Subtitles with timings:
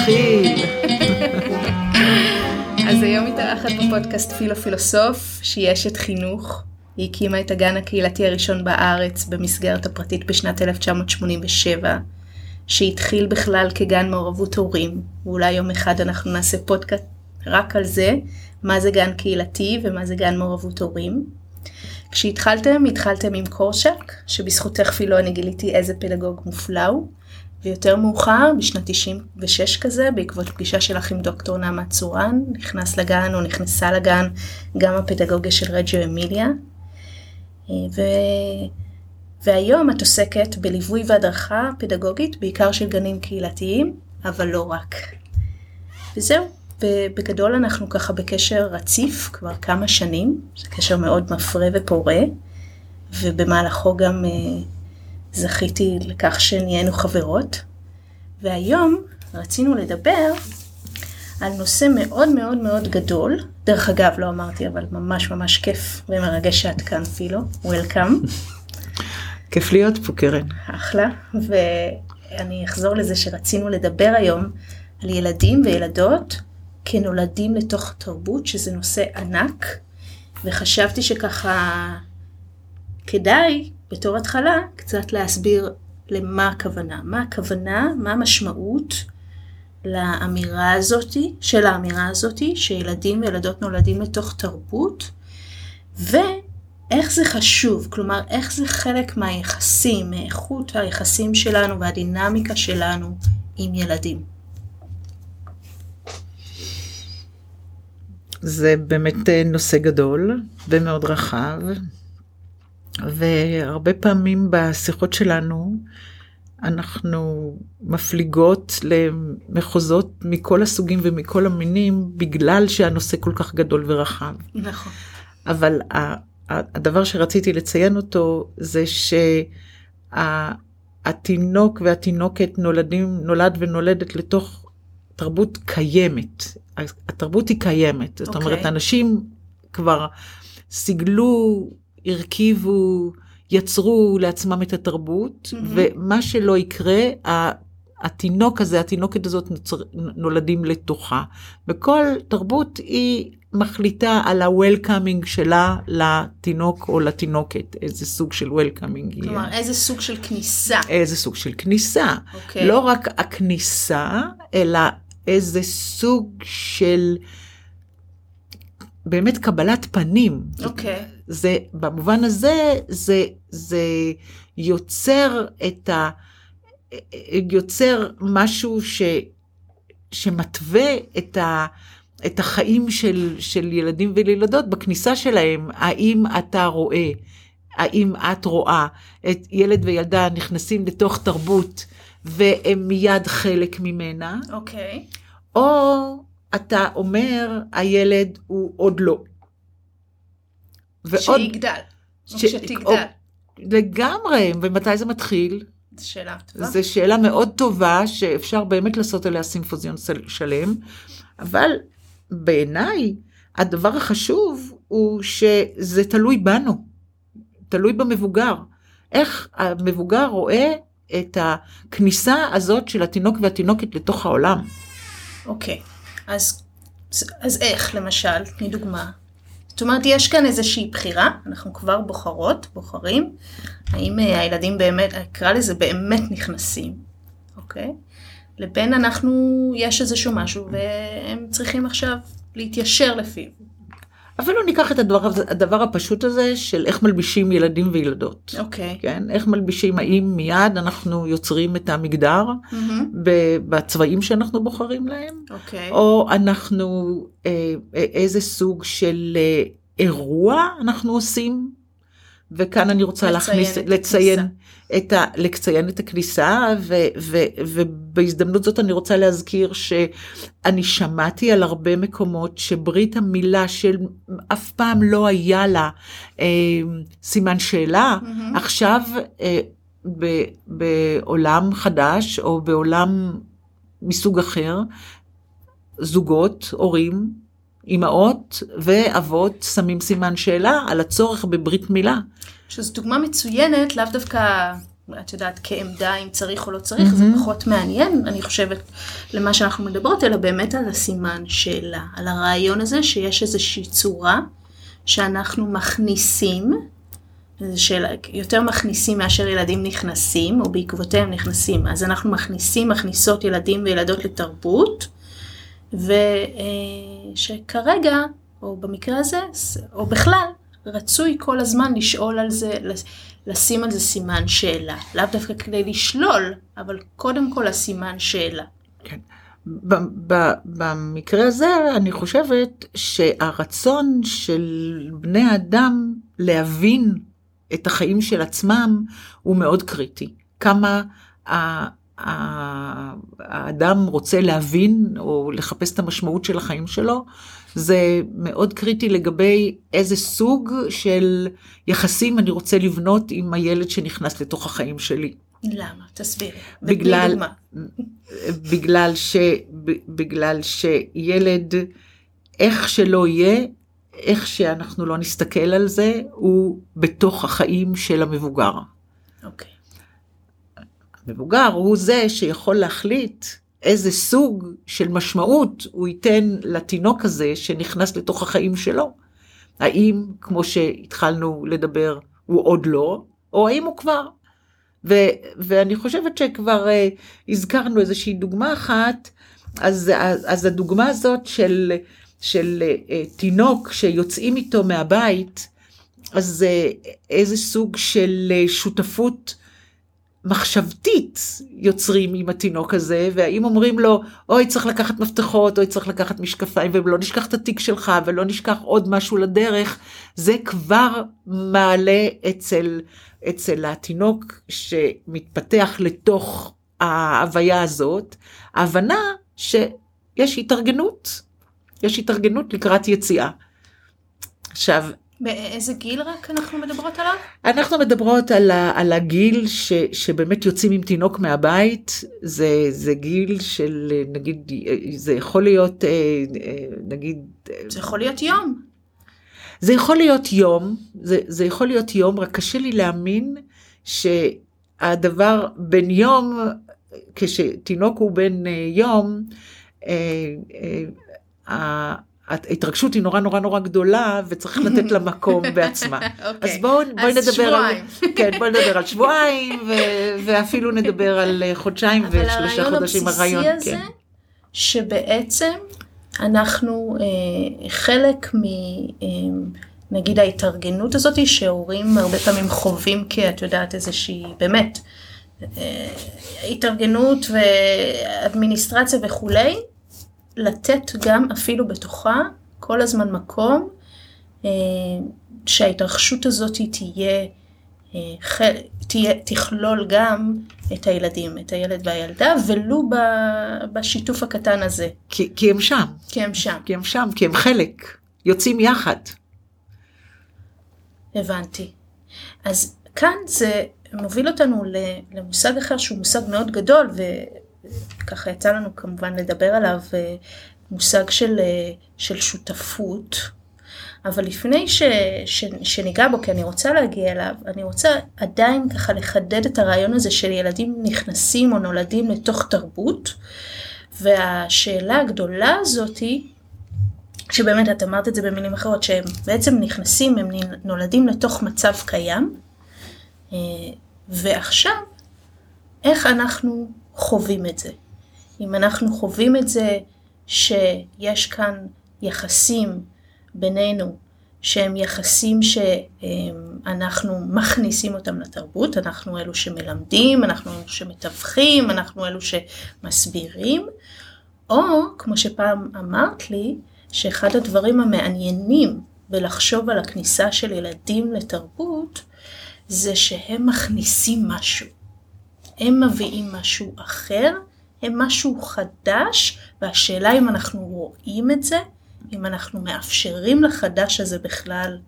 [0.00, 0.66] נתחיל.
[2.88, 6.62] אז היום מתארחת בפודקאסט פילו פילוסוף, שהיא אשת חינוך.
[6.96, 11.98] היא הקימה את הגן הקהילתי הראשון בארץ במסגרת הפרטית בשנת 1987,
[12.66, 17.04] שהתחיל בכלל כגן מעורבות הורים, ואולי יום אחד אנחנו נעשה פודקאסט
[17.46, 18.14] רק על זה,
[18.62, 21.24] מה זה גן קהילתי ומה זה גן מעורבות הורים.
[22.10, 27.08] כשהתחלתם, התחלתם עם קורשק, שבזכותך פילו אני גיליתי איזה פדגוג מופלא הוא,
[27.64, 33.40] ויותר מאוחר, בשנת 96 כזה, בעקבות פגישה שלך עם דוקטור נעמה צורן, נכנס לגן או
[33.40, 34.28] נכנסה לגן
[34.78, 36.48] גם הפדגוגיה של רג'ו אמיליה.
[37.68, 38.00] ו...
[39.44, 44.94] והיום את עוסקת בליווי והדרכה פדגוגית, בעיקר של גנים קהילתיים, אבל לא רק.
[46.16, 46.48] וזהו,
[46.82, 52.18] ובגדול אנחנו ככה בקשר רציף כבר כמה שנים, זה קשר מאוד מפרה ופורה,
[53.20, 54.30] ובמהלכו גם אה,
[55.32, 57.62] זכיתי לכך שנהיינו חברות.
[58.42, 59.02] והיום
[59.34, 60.32] רצינו לדבר
[61.40, 66.62] על נושא מאוד מאוד מאוד גדול, דרך אגב לא אמרתי אבל ממש ממש כיף ומרגש
[66.62, 68.20] שאת כאן פילו, וולקאם.
[69.50, 70.46] כיף להיות פה קרן.
[70.66, 74.50] אחלה, ואני אחזור לזה שרצינו לדבר היום
[75.02, 76.40] על ילדים וילדות
[76.84, 79.66] כנולדים לתוך תרבות, שזה נושא ענק,
[80.44, 81.88] וחשבתי שככה
[83.06, 85.72] כדאי בתור התחלה קצת להסביר
[86.10, 88.94] למה הכוונה, מה הכוונה, מה המשמעות
[89.84, 95.10] לאמירה הזאתי, של האמירה הזאתי, שילדים וילדות נולדים לתוך תרבות,
[95.98, 103.16] ואיך זה חשוב, כלומר איך זה חלק מהיחסים, מאיכות היחסים שלנו והדינמיקה שלנו
[103.56, 104.22] עם ילדים.
[108.40, 111.60] זה באמת אה, נושא גדול ומאוד רחב,
[112.98, 115.76] והרבה פעמים בשיחות שלנו
[116.62, 124.34] אנחנו מפליגות למחוזות מכל הסוגים ומכל המינים בגלל שהנושא כל כך גדול ורחב.
[124.54, 124.92] נכון.
[125.46, 125.80] אבל
[126.48, 128.84] הדבר שרציתי לציין אותו זה
[131.04, 134.66] שהתינוק והתינוקת נולדים, נולד ונולדת לתוך
[135.16, 136.44] תרבות קיימת.
[137.08, 138.20] התרבות היא קיימת.
[138.20, 138.24] Okay.
[138.24, 138.68] זאת אומרת, אוקיי.
[138.68, 139.20] אנשים
[139.72, 140.06] כבר
[140.70, 141.70] סיגלו,
[142.06, 143.12] הרכיבו,
[143.50, 145.56] יצרו לעצמם את התרבות, mm-hmm.
[145.62, 147.02] ומה שלא יקרה,
[148.02, 151.22] התינוק הזה, התינוקת הזאת נוצר, נולדים לתוכה.
[151.68, 159.22] וכל תרבות היא מחליטה על ה-Welcoming שלה לתינוק או לתינוקת, איזה סוג של Welcoming.
[159.22, 159.58] כלומר, היא.
[159.58, 160.80] איזה סוג של כניסה.
[160.88, 162.14] איזה סוג של כניסה.
[162.14, 162.34] Okay.
[162.34, 162.66] אוקיי.
[162.66, 164.20] לא רק הכניסה,
[164.54, 164.80] אלא
[165.26, 167.16] איזה סוג של
[169.06, 170.42] באמת קבלת פנים.
[170.64, 170.96] אוקיי.
[170.96, 171.09] Okay.
[171.32, 173.82] זה, במובן הזה, זה, זה
[174.56, 176.10] יוצר את ה...
[177.50, 179.02] יוצר משהו ש,
[180.12, 181.66] שמתווה את, ה,
[182.26, 185.68] את החיים של, של ילדים וילדות בכניסה שלהם.
[185.74, 187.10] האם אתה רואה,
[187.76, 188.86] האם את רואה
[189.30, 191.86] את ילד וילדה נכנסים לתוך תרבות
[192.24, 194.40] והם מיד חלק ממנה?
[194.52, 195.06] אוקיי.
[195.08, 195.18] Okay.
[195.54, 196.24] או
[196.54, 199.18] אתה אומר, הילד הוא עוד לא.
[201.04, 201.40] ועוד...
[201.40, 201.80] שיגדל.
[202.26, 202.46] ש...
[202.46, 202.86] שתגדל.
[202.86, 202.94] או...
[203.58, 205.64] לגמרי, ומתי זה מתחיל?
[205.96, 206.66] זו שאלה טובה.
[206.66, 209.96] זו שאלה מאוד טובה, שאפשר באמת לעשות עליה סימפוזיון
[210.28, 210.74] שלם,
[211.38, 211.70] אבל
[212.30, 213.14] בעיניי,
[213.56, 216.84] הדבר החשוב הוא שזה תלוי בנו,
[217.68, 218.54] תלוי במבוגר.
[219.12, 220.72] איך המבוגר רואה
[221.18, 224.64] את הכניסה הזאת של התינוק והתינוקת לתוך העולם.
[225.46, 225.80] אוקיי,
[226.26, 226.62] אז,
[227.40, 228.44] אז איך למשל?
[228.58, 229.10] תני דוגמה.
[229.70, 233.32] זאת אומרת, יש כאן איזושהי בחירה, אנחנו כבר בוחרות, בוחרים,
[233.92, 236.94] האם אה, הילדים באמת, אקרא לזה באמת נכנסים,
[237.56, 237.92] אוקיי?
[238.58, 242.16] לבין אנחנו, יש איזשהו משהו והם צריכים עכשיו
[242.56, 243.69] להתיישר לפיו.
[244.44, 248.54] אבל לא ניקח את הדבר, הדבר הפשוט הזה של איך מלבישים ילדים וילדות.
[248.58, 248.96] אוקיי.
[248.98, 249.02] Okay.
[249.02, 249.30] כן?
[249.30, 252.76] איך מלבישים, האם מיד אנחנו יוצרים את המגדר mm-hmm.
[253.68, 255.34] בצבעים שאנחנו בוחרים להם?
[255.50, 255.88] אוקיי.
[255.88, 255.92] Okay.
[255.92, 257.16] או אנחנו,
[257.46, 259.62] אה, אה, איזה סוג של אה,
[259.98, 261.70] אירוע אנחנו עושים
[262.52, 264.48] וכאן אני רוצה לציין להכניס, לציין
[264.96, 271.62] את, ה, לציין את הכניסה, ו, ו, ובהזדמנות זאת אני רוצה להזכיר שאני שמעתי על
[271.62, 273.96] הרבה מקומות שברית המילה של
[274.52, 275.90] אף פעם לא היה לה
[276.40, 276.46] אה,
[277.22, 278.56] סימן שאלה, mm-hmm.
[278.58, 279.00] עכשיו
[279.40, 279.60] אה,
[280.18, 280.26] ב,
[280.66, 283.40] בעולם חדש או בעולם
[284.02, 284.80] מסוג אחר,
[285.98, 287.32] זוגות, הורים,
[287.90, 292.18] אימהות ואבות שמים סימן שאלה על הצורך בברית מילה.
[292.68, 294.72] שזו דוגמה מצוינת, לאו דווקא
[295.20, 297.16] את יודעת, כעמדה אם צריך או לא צריך, mm-hmm.
[297.16, 298.78] זה פחות מעניין, אני חושבת,
[299.34, 304.40] למה שאנחנו מדברות, אלא באמת על הסימן שאלה, על הרעיון הזה שיש איזושהי צורה
[305.06, 306.72] שאנחנו מכניסים,
[307.76, 311.86] שאלה, יותר מכניסים מאשר ילדים נכנסים, או בעקבותיהם נכנסים.
[311.86, 315.06] אז אנחנו מכניסים, מכניסות ילדים וילדות לתרבות,
[317.34, 318.16] ושכרגע,
[318.62, 319.40] או במקרה הזה,
[319.92, 320.46] או בכלל,
[320.86, 322.72] רצוי כל הזמן לשאול על זה,
[323.46, 324.96] לשים על זה סימן שאלה.
[325.14, 328.64] לאו דווקא כדי לשלול, אבל קודם כל הסימן שאלה.
[329.04, 329.18] כן.
[330.64, 337.14] במקרה הזה אני חושבת שהרצון של בני האדם להבין
[337.74, 339.04] את החיים של עצמם
[339.42, 340.34] הוא מאוד קריטי.
[340.60, 341.02] כמה
[343.38, 347.24] האדם רוצה להבין או לחפש את המשמעות של החיים שלו,
[347.74, 351.48] זה מאוד קריטי לגבי איזה סוג של
[351.86, 355.34] יחסים אני רוצה לבנות עם הילד שנכנס לתוך החיים שלי.
[355.64, 356.04] למה?
[356.14, 356.56] תסבירי.
[356.82, 357.38] בגלל,
[358.48, 359.36] בגלל, ש,
[360.08, 361.74] בגלל שילד,
[362.58, 363.66] איך שלא יהיה,
[364.14, 368.72] איך שאנחנו לא נסתכל על זה, הוא בתוך החיים של המבוגר.
[369.44, 369.68] אוקיי.
[371.26, 373.44] המבוגר הוא זה שיכול להחליט
[373.82, 379.12] איזה סוג של משמעות הוא ייתן לתינוק הזה שנכנס לתוך החיים שלו.
[379.80, 384.26] האם, כמו שהתחלנו לדבר, הוא עוד לא, או האם הוא כבר.
[385.04, 385.14] ו,
[385.56, 389.30] ואני חושבת שכבר uh, הזכרנו איזושהי דוגמה אחת,
[389.80, 391.92] אז, אז, אז הדוגמה הזאת של,
[392.40, 395.68] של uh, תינוק שיוצאים איתו מהבית,
[396.32, 399.54] אז uh, איזה סוג של uh, שותפות
[400.44, 401.40] מחשבתית
[401.70, 406.90] יוצרים עם התינוק הזה, והאם אומרים לו, אוי, צריך לקחת מפתחות, אוי, צריך לקחת משקפיים,
[406.94, 409.98] ולא נשכח את התיק שלך, ולא נשכח עוד משהו לדרך,
[410.34, 413.00] זה כבר מעלה אצל,
[413.48, 418.36] אצל התינוק שמתפתח לתוך ההוויה הזאת,
[418.74, 419.20] ההבנה
[419.56, 421.42] שיש התארגנות,
[422.02, 423.50] יש התארגנות לקראת יציאה.
[424.70, 425.04] עכשיו,
[425.40, 427.34] באיזה גיל רק אנחנו מדברות עליו?
[427.64, 433.60] אנחנו מדברות על, ה, על הגיל ש, שבאמת יוצאים עם תינוק מהבית, זה, זה גיל
[433.60, 434.72] של נגיד,
[435.14, 436.10] זה יכול להיות אה,
[436.62, 437.38] אה, נגיד...
[437.88, 438.82] זה יכול להיות יום.
[439.80, 443.56] זה יכול להיות יום, זה, זה יכול להיות יום, רק קשה לי להאמין
[444.04, 446.58] שהדבר בין יום,
[447.34, 449.42] כשתינוק הוא בן אה, יום,
[452.50, 456.18] ההתרגשות היא נורא נורא נורא גדולה וצריך לתת לה מקום בעצמה.
[456.18, 456.46] okay.
[456.46, 456.72] אוקיי.
[456.72, 457.74] אז בואו בוא נדבר.
[457.74, 457.94] על,
[458.36, 463.28] כן, בוא נדבר על שבועיים ו- ואפילו נדבר על אה, חודשיים ושלושה חודשים.
[463.28, 464.06] אבל הרעיון הבסיסי הזה, כן.
[464.72, 465.72] שבעצם
[466.40, 468.64] אנחנו אה, חלק מ...
[469.22, 469.28] אה,
[470.10, 474.98] נגיד ההתארגנות הזאת שהורים הרבה פעמים חווים כי את יודעת איזושהי, באמת,
[475.76, 476.08] אה,
[476.70, 479.76] התארגנות ואדמיניסטרציה וכולי,
[480.60, 482.42] לתת גם אפילו בתוכה
[482.80, 483.88] כל הזמן מקום
[484.64, 484.70] אה,
[485.66, 487.46] שההתרחשות הזאת תהיה,
[488.14, 488.20] אה,
[489.08, 490.56] תהיה, תכלול גם
[490.92, 493.10] את הילדים, את הילד והילדה, ולו
[493.92, 495.08] בשיתוף הקטן הזה.
[495.28, 496.04] כי, כי הם שם.
[496.28, 496.78] כי הם שם.
[496.84, 499.16] כי הם שם, כי הם חלק, יוצאים יחד.
[501.34, 501.90] הבנתי.
[502.64, 504.82] אז כאן זה מוביל אותנו
[505.32, 507.10] למושג אחר שהוא מושג מאוד גדול,
[508.26, 510.36] ככה יצא לנו כמובן לדבר עליו אה,
[510.90, 513.50] מושג של, אה, של שותפות,
[514.24, 515.02] אבל לפני ש,
[515.46, 520.12] ש, שניגע בו, כי אני רוצה להגיע אליו, אני רוצה עדיין ככה לחדד את הרעיון
[520.12, 523.34] הזה של ילדים נכנסים או נולדים לתוך תרבות,
[524.20, 526.52] והשאלה הגדולה הזאתי,
[527.50, 530.48] שבאמת את אמרת את זה במילים אחרות, שהם בעצם נכנסים, הם
[530.84, 532.56] נולדים לתוך מצב קיים,
[533.52, 533.58] אה,
[534.28, 534.92] ועכשיו,
[536.04, 537.90] איך אנחנו חווים את זה.
[538.60, 539.98] אם אנחנו חווים את זה
[540.46, 541.86] שיש כאן
[542.22, 543.00] יחסים
[543.54, 544.16] בינינו
[544.62, 553.86] שהם יחסים שאנחנו מכניסים אותם לתרבות, אנחנו אלו שמלמדים, אנחנו אלו שמתווכים, אנחנו אלו שמסבירים,
[554.70, 556.76] או כמו שפעם אמרת לי,
[557.12, 562.22] שאחד הדברים המעניינים בלחשוב על הכניסה של ילדים לתרבות,
[562.88, 564.99] זה שהם מכניסים משהו.
[565.80, 567.54] הם מביאים משהו אחר,
[568.02, 571.78] הם משהו חדש, והשאלה אם אנחנו רואים את זה,
[572.32, 574.98] אם אנחנו מאפשרים לחדש הזה בכלל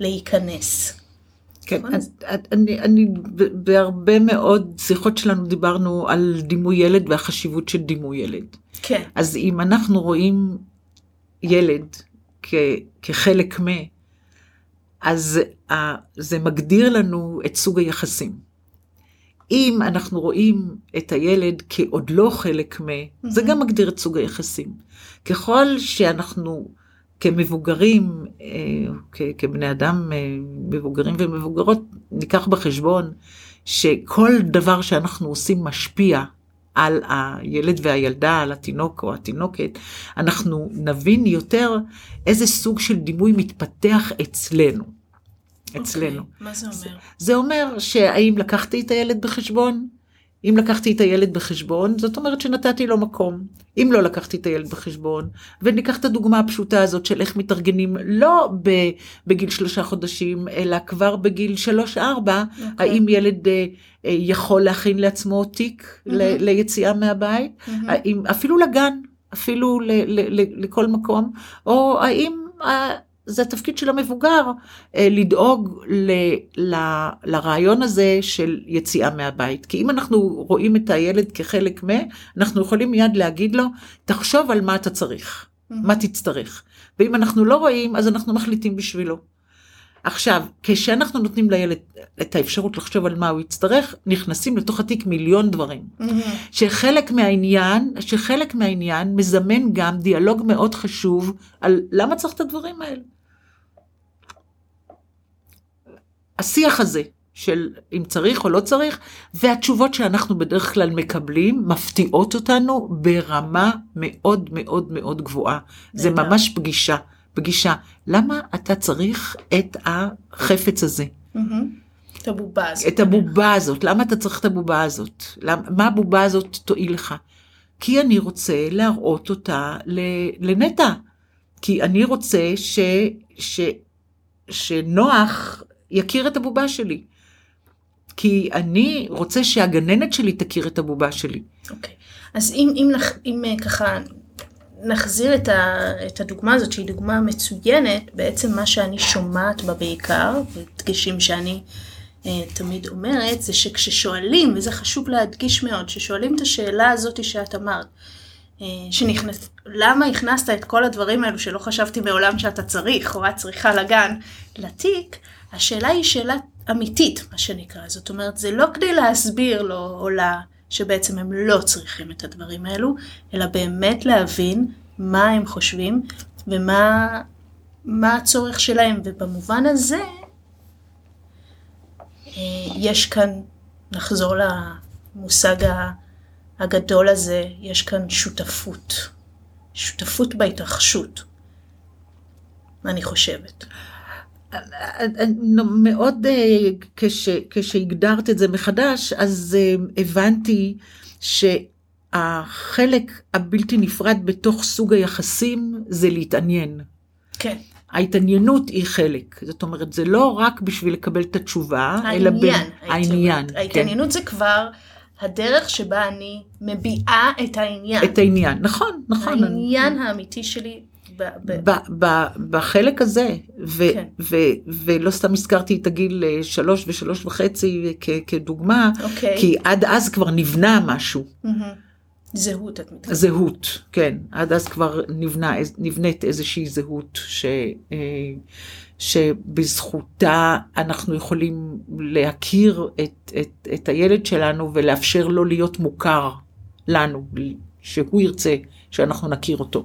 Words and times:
להיכנס. 0.00 1.00
כן, 1.66 1.82
נכון? 1.82 2.00
אני, 2.52 2.80
אני, 2.80 3.08
בהרבה 3.52 4.18
מאוד 4.18 4.72
שיחות 4.78 5.18
שלנו 5.18 5.46
דיברנו 5.46 6.08
על 6.08 6.40
דימוי 6.42 6.76
ילד 6.76 7.10
והחשיבות 7.10 7.68
של 7.68 7.78
דימוי 7.78 8.18
ילד. 8.18 8.56
כן. 8.82 9.02
אז 9.14 9.36
אם 9.36 9.60
אנחנו 9.60 10.00
רואים 10.00 10.58
ילד 11.42 11.96
כ, 12.42 12.54
כחלק 13.02 13.60
מ... 13.60 13.66
אז 15.00 15.40
uh, 15.70 15.74
זה 16.16 16.38
מגדיר 16.38 16.88
לנו 16.88 17.40
את 17.46 17.56
סוג 17.56 17.78
היחסים. 17.78 18.45
אם 19.50 19.78
אנחנו 19.82 20.20
רואים 20.20 20.76
את 20.96 21.12
הילד 21.12 21.62
כעוד 21.68 22.10
לא 22.10 22.30
חלק 22.30 22.80
מ... 22.80 22.88
Mm-hmm. 22.88 23.30
זה 23.30 23.42
גם 23.42 23.60
מגדיר 23.60 23.88
את 23.88 23.98
סוג 23.98 24.18
היחסים. 24.18 24.68
ככל 25.24 25.78
שאנחנו 25.78 26.68
כמבוגרים, 27.20 28.24
אה, 28.40 29.26
כבני 29.38 29.70
אדם 29.70 30.12
אה, 30.12 30.36
מבוגרים 30.70 31.14
ומבוגרות, 31.18 31.82
ניקח 32.12 32.46
בחשבון 32.48 33.12
שכל 33.64 34.38
דבר 34.42 34.80
שאנחנו 34.80 35.28
עושים 35.28 35.64
משפיע 35.64 36.24
על 36.74 37.00
הילד 37.08 37.80
והילדה, 37.82 38.40
על 38.40 38.52
התינוק 38.52 39.02
או 39.02 39.14
התינוקת, 39.14 39.78
אנחנו 40.16 40.68
נבין 40.72 41.26
יותר 41.26 41.76
איזה 42.26 42.46
סוג 42.46 42.80
של 42.80 42.94
דימוי 42.94 43.32
מתפתח 43.32 44.12
אצלנו. 44.22 44.84
אצלנו. 45.76 46.20
Okay, 46.20 46.44
מה 46.44 46.54
זה 46.54 46.66
אומר? 46.66 46.96
זה 47.18 47.34
אומר 47.34 47.78
שהאם 47.78 48.38
לקחתי 48.38 48.80
את 48.80 48.90
הילד 48.90 49.20
בחשבון? 49.20 49.88
אם 50.48 50.56
לקחתי 50.56 50.92
את 50.92 51.00
הילד 51.00 51.32
בחשבון, 51.32 51.98
זאת 51.98 52.16
אומרת 52.16 52.40
שנתתי 52.40 52.86
לו 52.86 52.98
מקום. 52.98 53.42
אם 53.76 53.88
לא 53.92 54.02
לקחתי 54.02 54.36
את 54.36 54.46
הילד 54.46 54.70
בחשבון, 54.70 55.28
וניקח 55.62 55.98
את 55.98 56.04
הדוגמה 56.04 56.38
הפשוטה 56.38 56.82
הזאת 56.82 57.06
של 57.06 57.20
איך 57.20 57.36
מתארגנים 57.36 57.96
לא 58.04 58.50
בגיל 59.26 59.50
שלושה 59.50 59.82
חודשים, 59.82 60.48
אלא 60.48 60.76
כבר 60.86 61.16
בגיל 61.16 61.56
שלוש-ארבע, 61.56 62.44
okay. 62.50 62.62
אוקיי. 62.70 62.90
האם 62.90 63.08
ילד 63.08 63.48
אה, 63.48 63.66
אה, 64.04 64.16
יכול 64.18 64.62
להכין 64.62 64.98
לעצמו 64.98 65.44
תיק 65.44 65.82
mm-hmm. 65.82 66.12
ל, 66.12 66.44
ליציאה 66.44 66.94
מהבית, 66.94 67.52
mm-hmm. 67.58 67.70
האם, 67.88 68.26
אפילו 68.30 68.58
לגן, 68.58 69.00
אפילו 69.32 69.80
ל, 69.80 69.90
ל, 69.90 70.40
ל, 70.40 70.44
לכל 70.64 70.86
מקום, 70.86 71.32
או 71.66 71.98
האם 72.02 72.32
זה 73.26 73.42
התפקיד 73.42 73.78
של 73.78 73.88
המבוגר 73.88 74.50
אה, 74.96 75.08
לדאוג 75.10 75.80
ל, 75.88 76.10
ל, 76.56 76.74
לרעיון 77.24 77.82
הזה 77.82 78.18
של 78.20 78.60
יציאה 78.66 79.10
מהבית. 79.10 79.66
כי 79.66 79.82
אם 79.82 79.90
אנחנו 79.90 80.18
רואים 80.48 80.76
את 80.76 80.90
הילד 80.90 81.32
כחלק 81.32 81.84
מ, 81.84 81.88
אנחנו 82.36 82.62
יכולים 82.62 82.90
מיד 82.90 83.16
להגיד 83.16 83.54
לו, 83.56 83.64
תחשוב 84.04 84.50
על 84.50 84.60
מה 84.60 84.74
אתה 84.74 84.90
צריך, 84.90 85.46
mm-hmm. 85.46 85.74
מה 85.82 85.96
תצטרך. 85.96 86.62
ואם 86.98 87.14
אנחנו 87.14 87.44
לא 87.44 87.56
רואים, 87.56 87.96
אז 87.96 88.08
אנחנו 88.08 88.34
מחליטים 88.34 88.76
בשבילו. 88.76 89.18
עכשיו, 90.04 90.42
כשאנחנו 90.62 91.20
נותנים 91.20 91.50
לילד 91.50 91.78
את 92.20 92.36
האפשרות 92.36 92.76
לחשוב 92.76 93.06
על 93.06 93.14
מה 93.14 93.28
הוא 93.28 93.40
יצטרך, 93.40 93.94
נכנסים 94.06 94.56
לתוך 94.56 94.80
התיק 94.80 95.06
מיליון 95.06 95.50
דברים. 95.50 95.82
Mm-hmm. 96.00 96.04
שחלק 96.50 97.10
מהעניין, 97.10 97.94
שחלק 98.00 98.54
מהעניין 98.54 99.16
מזמן 99.16 99.72
גם 99.72 99.98
דיאלוג 99.98 100.42
מאוד 100.46 100.74
חשוב 100.74 101.32
על 101.60 101.80
למה 101.92 102.16
צריך 102.16 102.34
את 102.34 102.40
הדברים 102.40 102.82
האלה. 102.82 103.02
השיח 106.38 106.80
הזה 106.80 107.02
של 107.34 107.68
אם 107.92 108.02
צריך 108.08 108.44
או 108.44 108.48
לא 108.48 108.60
צריך, 108.60 108.98
והתשובות 109.34 109.94
שאנחנו 109.94 110.38
בדרך 110.38 110.74
כלל 110.74 110.90
מקבלים 110.90 111.64
מפתיעות 111.66 112.34
אותנו 112.34 112.88
ברמה 112.90 113.70
מאוד 113.96 114.50
מאוד 114.52 114.92
מאוד 114.92 115.22
גבוהה. 115.22 115.58
זה 115.92 116.10
ממש 116.10 116.48
פגישה, 116.48 116.96
פגישה. 117.34 117.74
למה 118.06 118.40
אתה 118.54 118.74
צריך 118.74 119.36
את 119.58 119.76
החפץ 119.84 120.84
הזה? 120.84 121.04
את 122.22 122.28
הבובה 122.28 122.70
הזאת. 122.70 122.88
את 122.88 123.00
הבובה 123.00 123.52
הזאת. 123.52 123.84
למה 123.84 124.02
אתה 124.02 124.16
צריך 124.16 124.40
את 124.40 124.44
הבובה 124.44 124.82
הזאת? 124.82 125.24
מה 125.76 125.86
הבובה 125.86 126.22
הזאת 126.22 126.56
תועיל 126.64 126.94
לך? 126.94 127.14
כי 127.80 128.00
אני 128.00 128.18
רוצה 128.18 128.68
להראות 128.70 129.30
אותה 129.30 129.76
לנטע. 130.40 130.92
כי 131.62 131.82
אני 131.82 132.04
רוצה 132.04 132.52
ש, 132.56 132.78
ש, 133.38 133.60
שנוח 134.50 135.62
יכיר 135.90 136.26
את 136.26 136.36
הבובה 136.36 136.68
שלי. 136.68 137.02
כי 138.16 138.48
אני 138.52 139.06
רוצה 139.10 139.44
שהגננת 139.44 140.12
שלי 140.12 140.32
תכיר 140.32 140.66
את 140.66 140.78
הבובה 140.78 141.12
שלי. 141.12 141.42
אוקיי. 141.70 141.92
Okay. 141.92 141.96
אז 142.34 142.52
אם, 142.52 142.72
אם, 142.76 142.90
אם, 143.26 143.44
אם 143.44 143.56
ככה 143.56 143.98
נחזיר 144.84 145.34
את, 145.34 145.48
ה, 145.48 145.92
את 146.06 146.20
הדוגמה 146.20 146.54
הזאת, 146.54 146.72
שהיא 146.72 146.86
דוגמה 146.86 147.20
מצוינת, 147.20 148.02
בעצם 148.14 148.56
מה 148.56 148.66
שאני 148.66 148.98
שומעת 148.98 149.62
בה 149.62 149.74
בעיקר, 149.74 150.42
ודגשים 150.52 151.20
שאני 151.20 151.62
אה, 152.26 152.42
תמיד 152.54 152.88
אומרת, 152.88 153.42
זה 153.42 153.52
שכששואלים, 153.52 154.54
וזה 154.56 154.72
חשוב 154.72 155.08
להדגיש 155.08 155.62
מאוד, 155.62 155.88
ששואלים 155.88 156.36
את 156.36 156.40
השאלה 156.40 156.90
הזאת 156.90 157.24
שאת 157.24 157.54
אמרת, 157.54 157.86
אה, 158.62 158.66
שנכנס, 158.90 159.48
למה 159.66 160.06
הכנסת 160.06 160.50
את 160.50 160.64
כל 160.64 160.84
הדברים 160.84 161.24
האלו 161.24 161.38
שלא 161.38 161.58
חשבתי 161.58 162.00
מעולם 162.00 162.38
שאתה 162.38 162.62
צריך, 162.62 163.16
או 163.16 163.26
את 163.26 163.36
צריכה 163.36 163.74
לגן, 163.74 164.16
לתיק, 164.58 165.16
השאלה 165.52 165.88
היא 165.88 166.04
שאלה 166.04 166.34
אמיתית, 166.70 167.24
מה 167.32 167.38
שנקרא. 167.38 167.88
זאת 167.88 168.10
אומרת, 168.10 168.36
זה 168.36 168.50
לא 168.50 168.66
כדי 168.74 168.92
להסביר 168.92 169.62
לו 169.62 169.98
או 170.00 170.08
לה 170.08 170.40
שבעצם 170.70 171.18
הם 171.18 171.32
לא 171.32 171.62
צריכים 171.62 172.10
את 172.10 172.24
הדברים 172.24 172.66
האלו, 172.66 172.94
אלא 173.34 173.46
באמת 173.46 174.04
להבין 174.04 174.72
מה 174.98 175.28
הם 175.28 175.46
חושבים 175.46 176.06
ומה 176.46 177.22
מה 177.84 178.16
הצורך 178.16 178.60
שלהם. 178.60 179.00
ובמובן 179.04 179.66
הזה, 179.66 180.00
אה, 182.26 182.42
יש 182.76 183.06
כאן, 183.06 183.30
נחזור 183.92 184.34
למושג 184.36 185.56
הגדול 186.58 187.08
הזה, 187.08 187.44
יש 187.60 187.82
כאן 187.82 188.10
שותפות. 188.10 189.08
שותפות 189.74 190.34
בהתרחשות, 190.34 191.24
אני 192.84 193.02
חושבת. 193.02 193.64
מאוד 195.82 196.26
אה, 196.26 196.58
כש, 196.96 197.28
כשהגדרת 197.50 198.30
את 198.30 198.38
זה 198.38 198.48
מחדש, 198.48 199.12
אז 199.12 199.56
אה, 199.58 199.74
הבנתי 199.96 200.76
שהחלק 201.20 203.12
הבלתי 203.34 203.76
נפרד 203.76 204.18
בתוך 204.24 204.64
סוג 204.64 204.94
היחסים 204.94 205.84
זה 205.88 206.10
להתעניין. 206.10 206.80
כן. 207.38 207.56
ההתעניינות 207.90 208.68
היא 208.68 208.84
חלק, 208.84 209.40
זאת 209.42 209.62
אומרת, 209.62 209.92
זה 209.92 210.04
לא 210.04 210.26
רק 210.26 210.60
בשביל 210.60 210.92
לקבל 210.92 211.22
את 211.22 211.36
התשובה, 211.36 211.98
העניין, 212.04 212.26
אלא 212.26 212.30
בין... 212.40 212.54
העניין. 212.80 213.48
כן. 213.48 213.56
ההתעניינות 213.56 214.06
כן. 214.06 214.10
זה 214.10 214.20
כבר 214.20 214.68
הדרך 215.20 215.70
שבה 215.70 216.08
אני 216.08 216.42
מביעה 216.60 217.32
את 217.44 217.56
העניין. 217.56 218.04
את 218.04 218.18
העניין, 218.18 218.58
נכון, 218.60 219.02
נכון. 219.08 219.44
העניין 219.44 219.92
אני... 219.92 220.08
האמיתי 220.08 220.42
שלי 220.42 220.80
ב, 221.16 221.70
ב, 221.98 222.24
בחלק 222.50 223.02
הזה, 223.02 223.36
ו, 223.66 223.84
כן. 223.92 224.04
ו, 224.20 224.36
ולא 224.66 225.10
סתם 225.10 225.32
הזכרתי 225.32 225.76
את 225.76 225.86
הגיל 225.86 226.24
אה, 226.26 226.42
שלוש 226.42 226.84
ושלוש 226.88 227.26
וחצי 227.26 227.94
כ, 228.00 228.10
כדוגמה, 228.26 228.90
אוקיי. 229.02 229.36
כי 229.38 229.56
עד 229.64 229.84
אז 229.84 230.08
כבר 230.08 230.30
נבנה 230.30 230.80
משהו. 230.86 231.24
Mm-hmm. 231.44 231.48
זהות 232.32 232.80
את 232.80 232.92
מתכוונת. 232.92 233.16
זהות, 233.18 233.82
כן. 233.92 234.18
עד 234.32 234.52
אז 234.52 234.68
כבר 234.68 235.00
נבנה, 235.08 235.54
נבנית 235.78 236.24
איזושהי 236.24 236.66
זהות 236.66 237.20
ש, 237.26 237.44
אה, 237.92 237.98
שבזכותה 238.98 240.58
אנחנו 240.76 241.14
יכולים 241.14 241.78
להכיר 241.98 242.88
את, 243.00 243.32
את, 243.40 243.68
את 243.74 243.88
הילד 243.88 244.26
שלנו 244.26 244.74
ולאפשר 244.74 245.28
לו 245.28 245.44
להיות 245.44 245.78
מוכר 245.78 246.30
לנו, 246.88 247.26
שהוא 247.80 248.20
ירצה 248.20 248.56
שאנחנו 248.90 249.28
נכיר 249.28 249.56
אותו. 249.56 249.84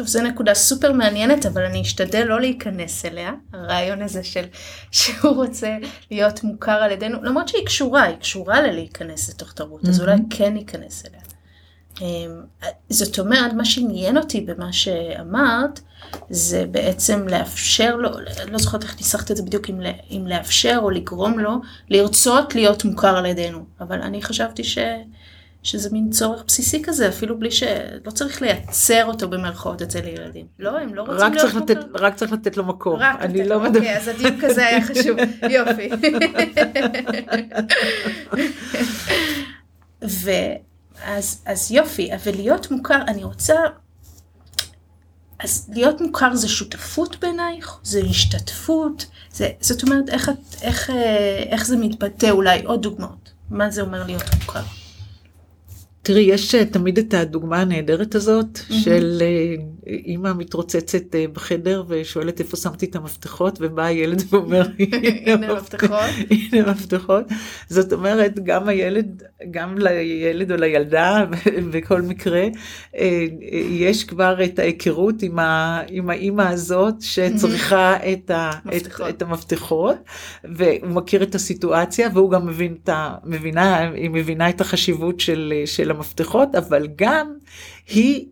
טוב, 0.00 0.08
זו 0.08 0.22
נקודה 0.22 0.54
סופר 0.54 0.92
מעניינת, 0.92 1.46
אבל 1.46 1.64
אני 1.64 1.82
אשתדל 1.82 2.24
לא 2.24 2.40
להיכנס 2.40 3.04
אליה, 3.04 3.32
הרעיון 3.52 4.02
הזה 4.02 4.24
של 4.24 4.44
שהוא 4.90 5.34
רוצה 5.34 5.76
להיות 6.10 6.44
מוכר 6.44 6.72
על 6.72 6.90
ידינו, 6.90 7.22
למרות 7.22 7.48
שהיא 7.48 7.66
קשורה, 7.66 8.02
היא 8.02 8.16
קשורה 8.16 8.60
ללהיכנס 8.62 9.28
לתוך 9.28 9.52
תרבות, 9.52 9.88
אז 9.88 10.00
אולי 10.00 10.16
כן 10.30 10.54
ניכנס 10.54 11.04
אליה. 11.06 11.20
אמ, 12.00 12.40
זאת 12.90 13.18
אומרת, 13.18 13.52
מה 13.52 13.64
שעניין 13.64 14.16
אותי 14.16 14.40
במה 14.40 14.72
שאמרת, 14.72 15.80
זה 16.30 16.64
בעצם 16.70 17.28
לאפשר 17.28 17.96
לו, 17.96 18.10
לא 18.50 18.58
זוכרת 18.58 18.82
איך 18.82 18.96
ניסחת 18.96 19.30
את 19.30 19.36
זה 19.36 19.42
בדיוק, 19.42 19.70
אם, 19.70 19.80
אם 20.10 20.26
לאפשר 20.26 20.78
או 20.82 20.90
לגרום 20.90 21.38
לו 21.38 21.60
לרצות 21.88 22.54
להיות 22.54 22.84
מוכר 22.84 23.16
על 23.16 23.26
ידינו. 23.26 23.64
אבל 23.80 24.02
אני 24.02 24.22
חשבתי 24.22 24.64
ש... 24.64 24.78
שזה 25.62 25.88
מין 25.92 26.10
צורך 26.10 26.44
בסיסי 26.46 26.82
כזה, 26.82 27.08
אפילו 27.08 27.38
בלי 27.38 27.50
ש... 27.50 27.62
לא 28.06 28.10
צריך 28.10 28.42
לייצר 28.42 29.04
אותו 29.04 29.28
במרכאות 29.28 29.82
אצל 29.82 30.04
ילדים. 30.04 30.46
לא, 30.58 30.78
הם 30.78 30.94
לא 30.94 31.02
רוצים 31.02 31.32
להיות 31.32 31.54
לתת, 31.54 31.78
רק 31.94 32.14
צריך 32.14 32.32
לתת 32.32 32.56
לו 32.56 32.64
מקום. 32.64 32.96
רק 32.98 33.20
אני 33.20 33.48
לא 33.48 33.60
מדבר. 33.60 33.78
אוקיי, 33.78 33.96
אז 33.96 34.08
הדיוק 34.08 34.34
כזה 34.40 34.66
היה 34.66 34.84
חשוב. 34.84 35.16
יופי. 35.56 35.90
ואז 40.02 41.42
אז 41.46 41.72
יופי, 41.72 42.14
אבל 42.14 42.32
להיות 42.34 42.70
מוכר, 42.70 43.02
אני 43.08 43.24
רוצה... 43.24 43.54
אז 45.38 45.70
להיות 45.72 46.00
מוכר 46.00 46.34
זה 46.34 46.48
שותפות 46.48 47.16
בעינייך? 47.20 47.78
זה 47.82 48.00
השתתפות? 48.10 49.06
זה, 49.32 49.48
זאת 49.60 49.82
אומרת, 49.82 50.08
איך, 50.08 50.30
איך, 50.62 50.90
איך 51.48 51.66
זה 51.66 51.76
מתבטא 51.76 52.30
אולי? 52.30 52.62
עוד 52.64 52.82
דוגמאות. 52.82 53.32
מה 53.50 53.70
זה 53.70 53.82
אומר 53.82 54.06
להיות 54.06 54.24
מוכר? 54.40 54.62
תראי, 56.10 56.22
יש 56.22 56.54
אה, 56.54 56.64
תמיד 56.64 56.98
את 56.98 57.14
הדוגמה 57.14 57.60
הנהדרת 57.60 58.14
הזאת 58.14 58.58
mm-hmm. 58.58 58.74
של 58.74 59.18
אה, 59.22 59.54
אימא 59.86 60.32
מתרוצצת 60.32 61.14
אה, 61.14 61.24
בחדר 61.32 61.84
ושואלת 61.88 62.40
איפה 62.40 62.56
שמתי 62.56 62.86
את 62.86 62.96
המפתחות, 62.96 63.58
ובא 63.60 63.82
הילד 63.82 64.22
ואומר, 64.30 64.62
הנה 64.78 65.46
המפתחות. 65.52 66.10
הנה 66.30 66.68
המפתחות. 66.68 67.24
זאת 67.68 67.92
אומרת, 67.92 68.38
גם 68.44 68.68
הילד, 68.68 69.22
גם 69.50 69.78
לילד 69.78 70.52
או 70.52 70.56
לילדה, 70.56 71.24
בכל 71.72 72.02
מקרה, 72.02 72.46
יש 73.70 74.04
כבר 74.04 74.44
את 74.44 74.58
ההיכרות 74.58 75.22
עם, 75.22 75.38
ה, 75.38 75.80
עם 75.88 76.10
האימא 76.10 76.42
הזאת 76.42 76.94
שצריכה. 77.00 77.96
את, 78.12 78.30
ה, 78.30 78.50
את, 78.76 79.00
את 79.08 79.22
המפתחות, 79.22 79.96
והוא 80.44 80.88
מכיר 80.88 81.22
את 81.22 81.34
הסיטואציה, 81.34 82.08
והוא 82.14 82.30
גם 82.30 82.46
מבין 82.46 82.76
את 82.84 82.88
ה... 82.88 83.14
מבינה, 83.24 83.78
היא 83.78 84.10
מבינה 84.10 84.48
את 84.48 84.60
החשיבות 84.60 85.20
של... 85.20 85.52
של 85.66 85.90
המפתחות, 85.90 86.54
אבל 86.54 86.88
גם 86.96 87.32
היא 87.88 88.26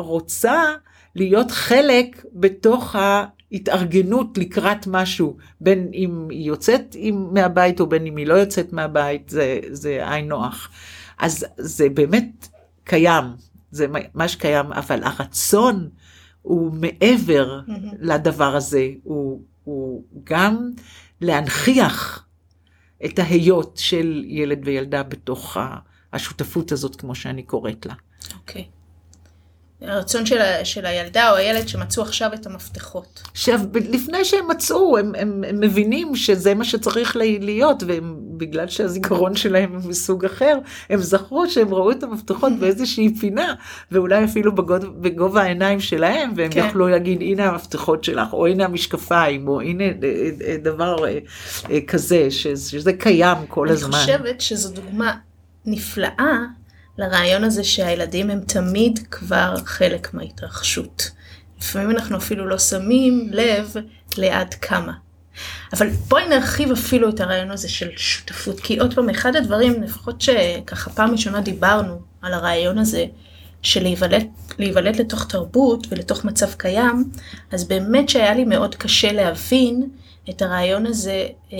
רוצה 0.00 0.74
להיות 1.14 1.50
חלק 1.50 2.24
בתוך 2.32 2.96
ההתארגנות 2.96 4.38
לקראת 4.38 4.86
משהו, 4.86 5.36
בין 5.60 5.88
אם 5.94 6.26
היא 6.30 6.46
יוצאת 6.46 6.96
מהבית 7.32 7.80
או 7.80 7.86
בין 7.86 8.06
אם 8.06 8.16
היא 8.16 8.26
לא 8.26 8.34
יוצאת 8.34 8.72
מהבית, 8.72 9.28
זה, 9.28 9.60
זה 9.70 10.10
היינו 10.10 10.28
נוח. 10.28 10.70
אז 11.18 11.46
זה 11.56 11.88
באמת 11.88 12.48
קיים, 12.84 13.24
זה 13.70 13.86
מה 14.14 14.28
שקיים, 14.28 14.72
אבל 14.72 15.02
הרצון 15.02 15.88
הוא 16.42 16.72
מעבר 16.72 17.60
mm-hmm. 17.66 17.72
לדבר 18.00 18.56
הזה, 18.56 18.88
הוא, 19.02 19.42
הוא 19.64 20.04
גם 20.24 20.70
להנכיח 21.20 22.26
את 23.04 23.18
ההיות 23.18 23.76
של 23.76 24.22
ילד 24.26 24.60
וילדה 24.64 25.02
בתוך. 25.02 25.56
השותפות 26.12 26.72
הזאת, 26.72 26.96
כמו 26.96 27.14
שאני 27.14 27.42
קוראת 27.42 27.86
לה. 27.86 27.94
אוקיי. 28.34 28.62
Okay. 28.62 28.79
הרצון 29.82 30.26
של, 30.26 30.40
של 30.64 30.86
הילדה 30.86 31.30
או 31.30 31.36
הילד 31.36 31.68
שמצאו 31.68 32.02
עכשיו 32.02 32.30
את 32.34 32.46
המפתחות. 32.46 33.22
עכשיו, 33.32 33.60
לפני 33.74 34.24
שהם 34.24 34.48
מצאו, 34.48 34.98
הם, 34.98 35.12
הם, 35.18 35.44
הם 35.48 35.60
מבינים 35.60 36.16
שזה 36.16 36.54
מה 36.54 36.64
שצריך 36.64 37.16
להיות, 37.16 37.82
ובגלל 37.86 38.68
שהזיכרון 38.68 39.36
שלהם 39.36 39.72
הוא 39.74 39.90
מסוג 39.90 40.24
אחר, 40.24 40.58
הם 40.90 41.00
זכרו 41.00 41.48
שהם 41.48 41.74
ראו 41.74 41.90
את 41.90 42.02
המפתחות 42.02 42.52
באיזושהי 42.60 43.14
פינה, 43.14 43.54
ואולי 43.92 44.24
אפילו 44.24 44.54
בגוד, 44.54 45.02
בגובה 45.02 45.42
העיניים 45.42 45.80
שלהם, 45.80 46.32
והם 46.36 46.50
כן. 46.50 46.66
יכלו 46.68 46.88
להגיד, 46.88 47.20
הנה 47.20 47.46
המפתחות 47.46 48.04
שלך, 48.04 48.32
או 48.32 48.46
הנה 48.46 48.64
המשקפיים, 48.64 49.48
או 49.48 49.60
הנה 49.60 49.84
אה, 49.84 49.90
אה, 50.46 50.56
דבר 50.62 51.04
אה, 51.70 51.80
כזה, 51.86 52.30
שזה 52.30 52.92
קיים 52.92 53.38
כל 53.48 53.66
אני 53.66 53.72
הזמן. 53.76 53.94
אני 53.94 54.00
חושבת 54.00 54.40
שזו 54.40 54.74
דוגמה 54.74 55.16
נפלאה 55.66 56.59
לרעיון 56.98 57.44
הזה 57.44 57.64
שהילדים 57.64 58.30
הם 58.30 58.40
תמיד 58.40 59.00
כבר 59.10 59.54
חלק 59.64 60.14
מההתרחשות. 60.14 61.10
לפעמים 61.60 61.90
אנחנו 61.90 62.16
אפילו 62.16 62.46
לא 62.46 62.58
שמים 62.58 63.28
לב 63.32 63.74
לעד 64.16 64.54
כמה. 64.54 64.92
אבל 65.72 65.88
בואי 65.88 66.28
נרחיב 66.28 66.72
אפילו 66.72 67.08
את 67.08 67.20
הרעיון 67.20 67.50
הזה 67.50 67.68
של 67.68 67.88
שותפות, 67.96 68.60
כי 68.60 68.78
עוד 68.78 68.94
פעם, 68.94 69.10
אחד 69.10 69.36
הדברים, 69.36 69.82
לפחות 69.82 70.20
שככה 70.20 70.90
פעם 70.90 71.10
ראשונה 71.10 71.40
דיברנו 71.40 72.00
על 72.22 72.34
הרעיון 72.34 72.78
הזה, 72.78 73.04
של 73.62 73.82
להיוולד, 73.82 74.26
להיוולד 74.58 74.96
לתוך 74.96 75.26
תרבות 75.26 75.86
ולתוך 75.90 76.24
מצב 76.24 76.52
קיים, 76.56 77.10
אז 77.52 77.68
באמת 77.68 78.08
שהיה 78.08 78.34
לי 78.34 78.44
מאוד 78.44 78.74
קשה 78.74 79.12
להבין 79.12 79.88
את 80.28 80.42
הרעיון 80.42 80.86
הזה, 80.86 81.26
אה, 81.52 81.58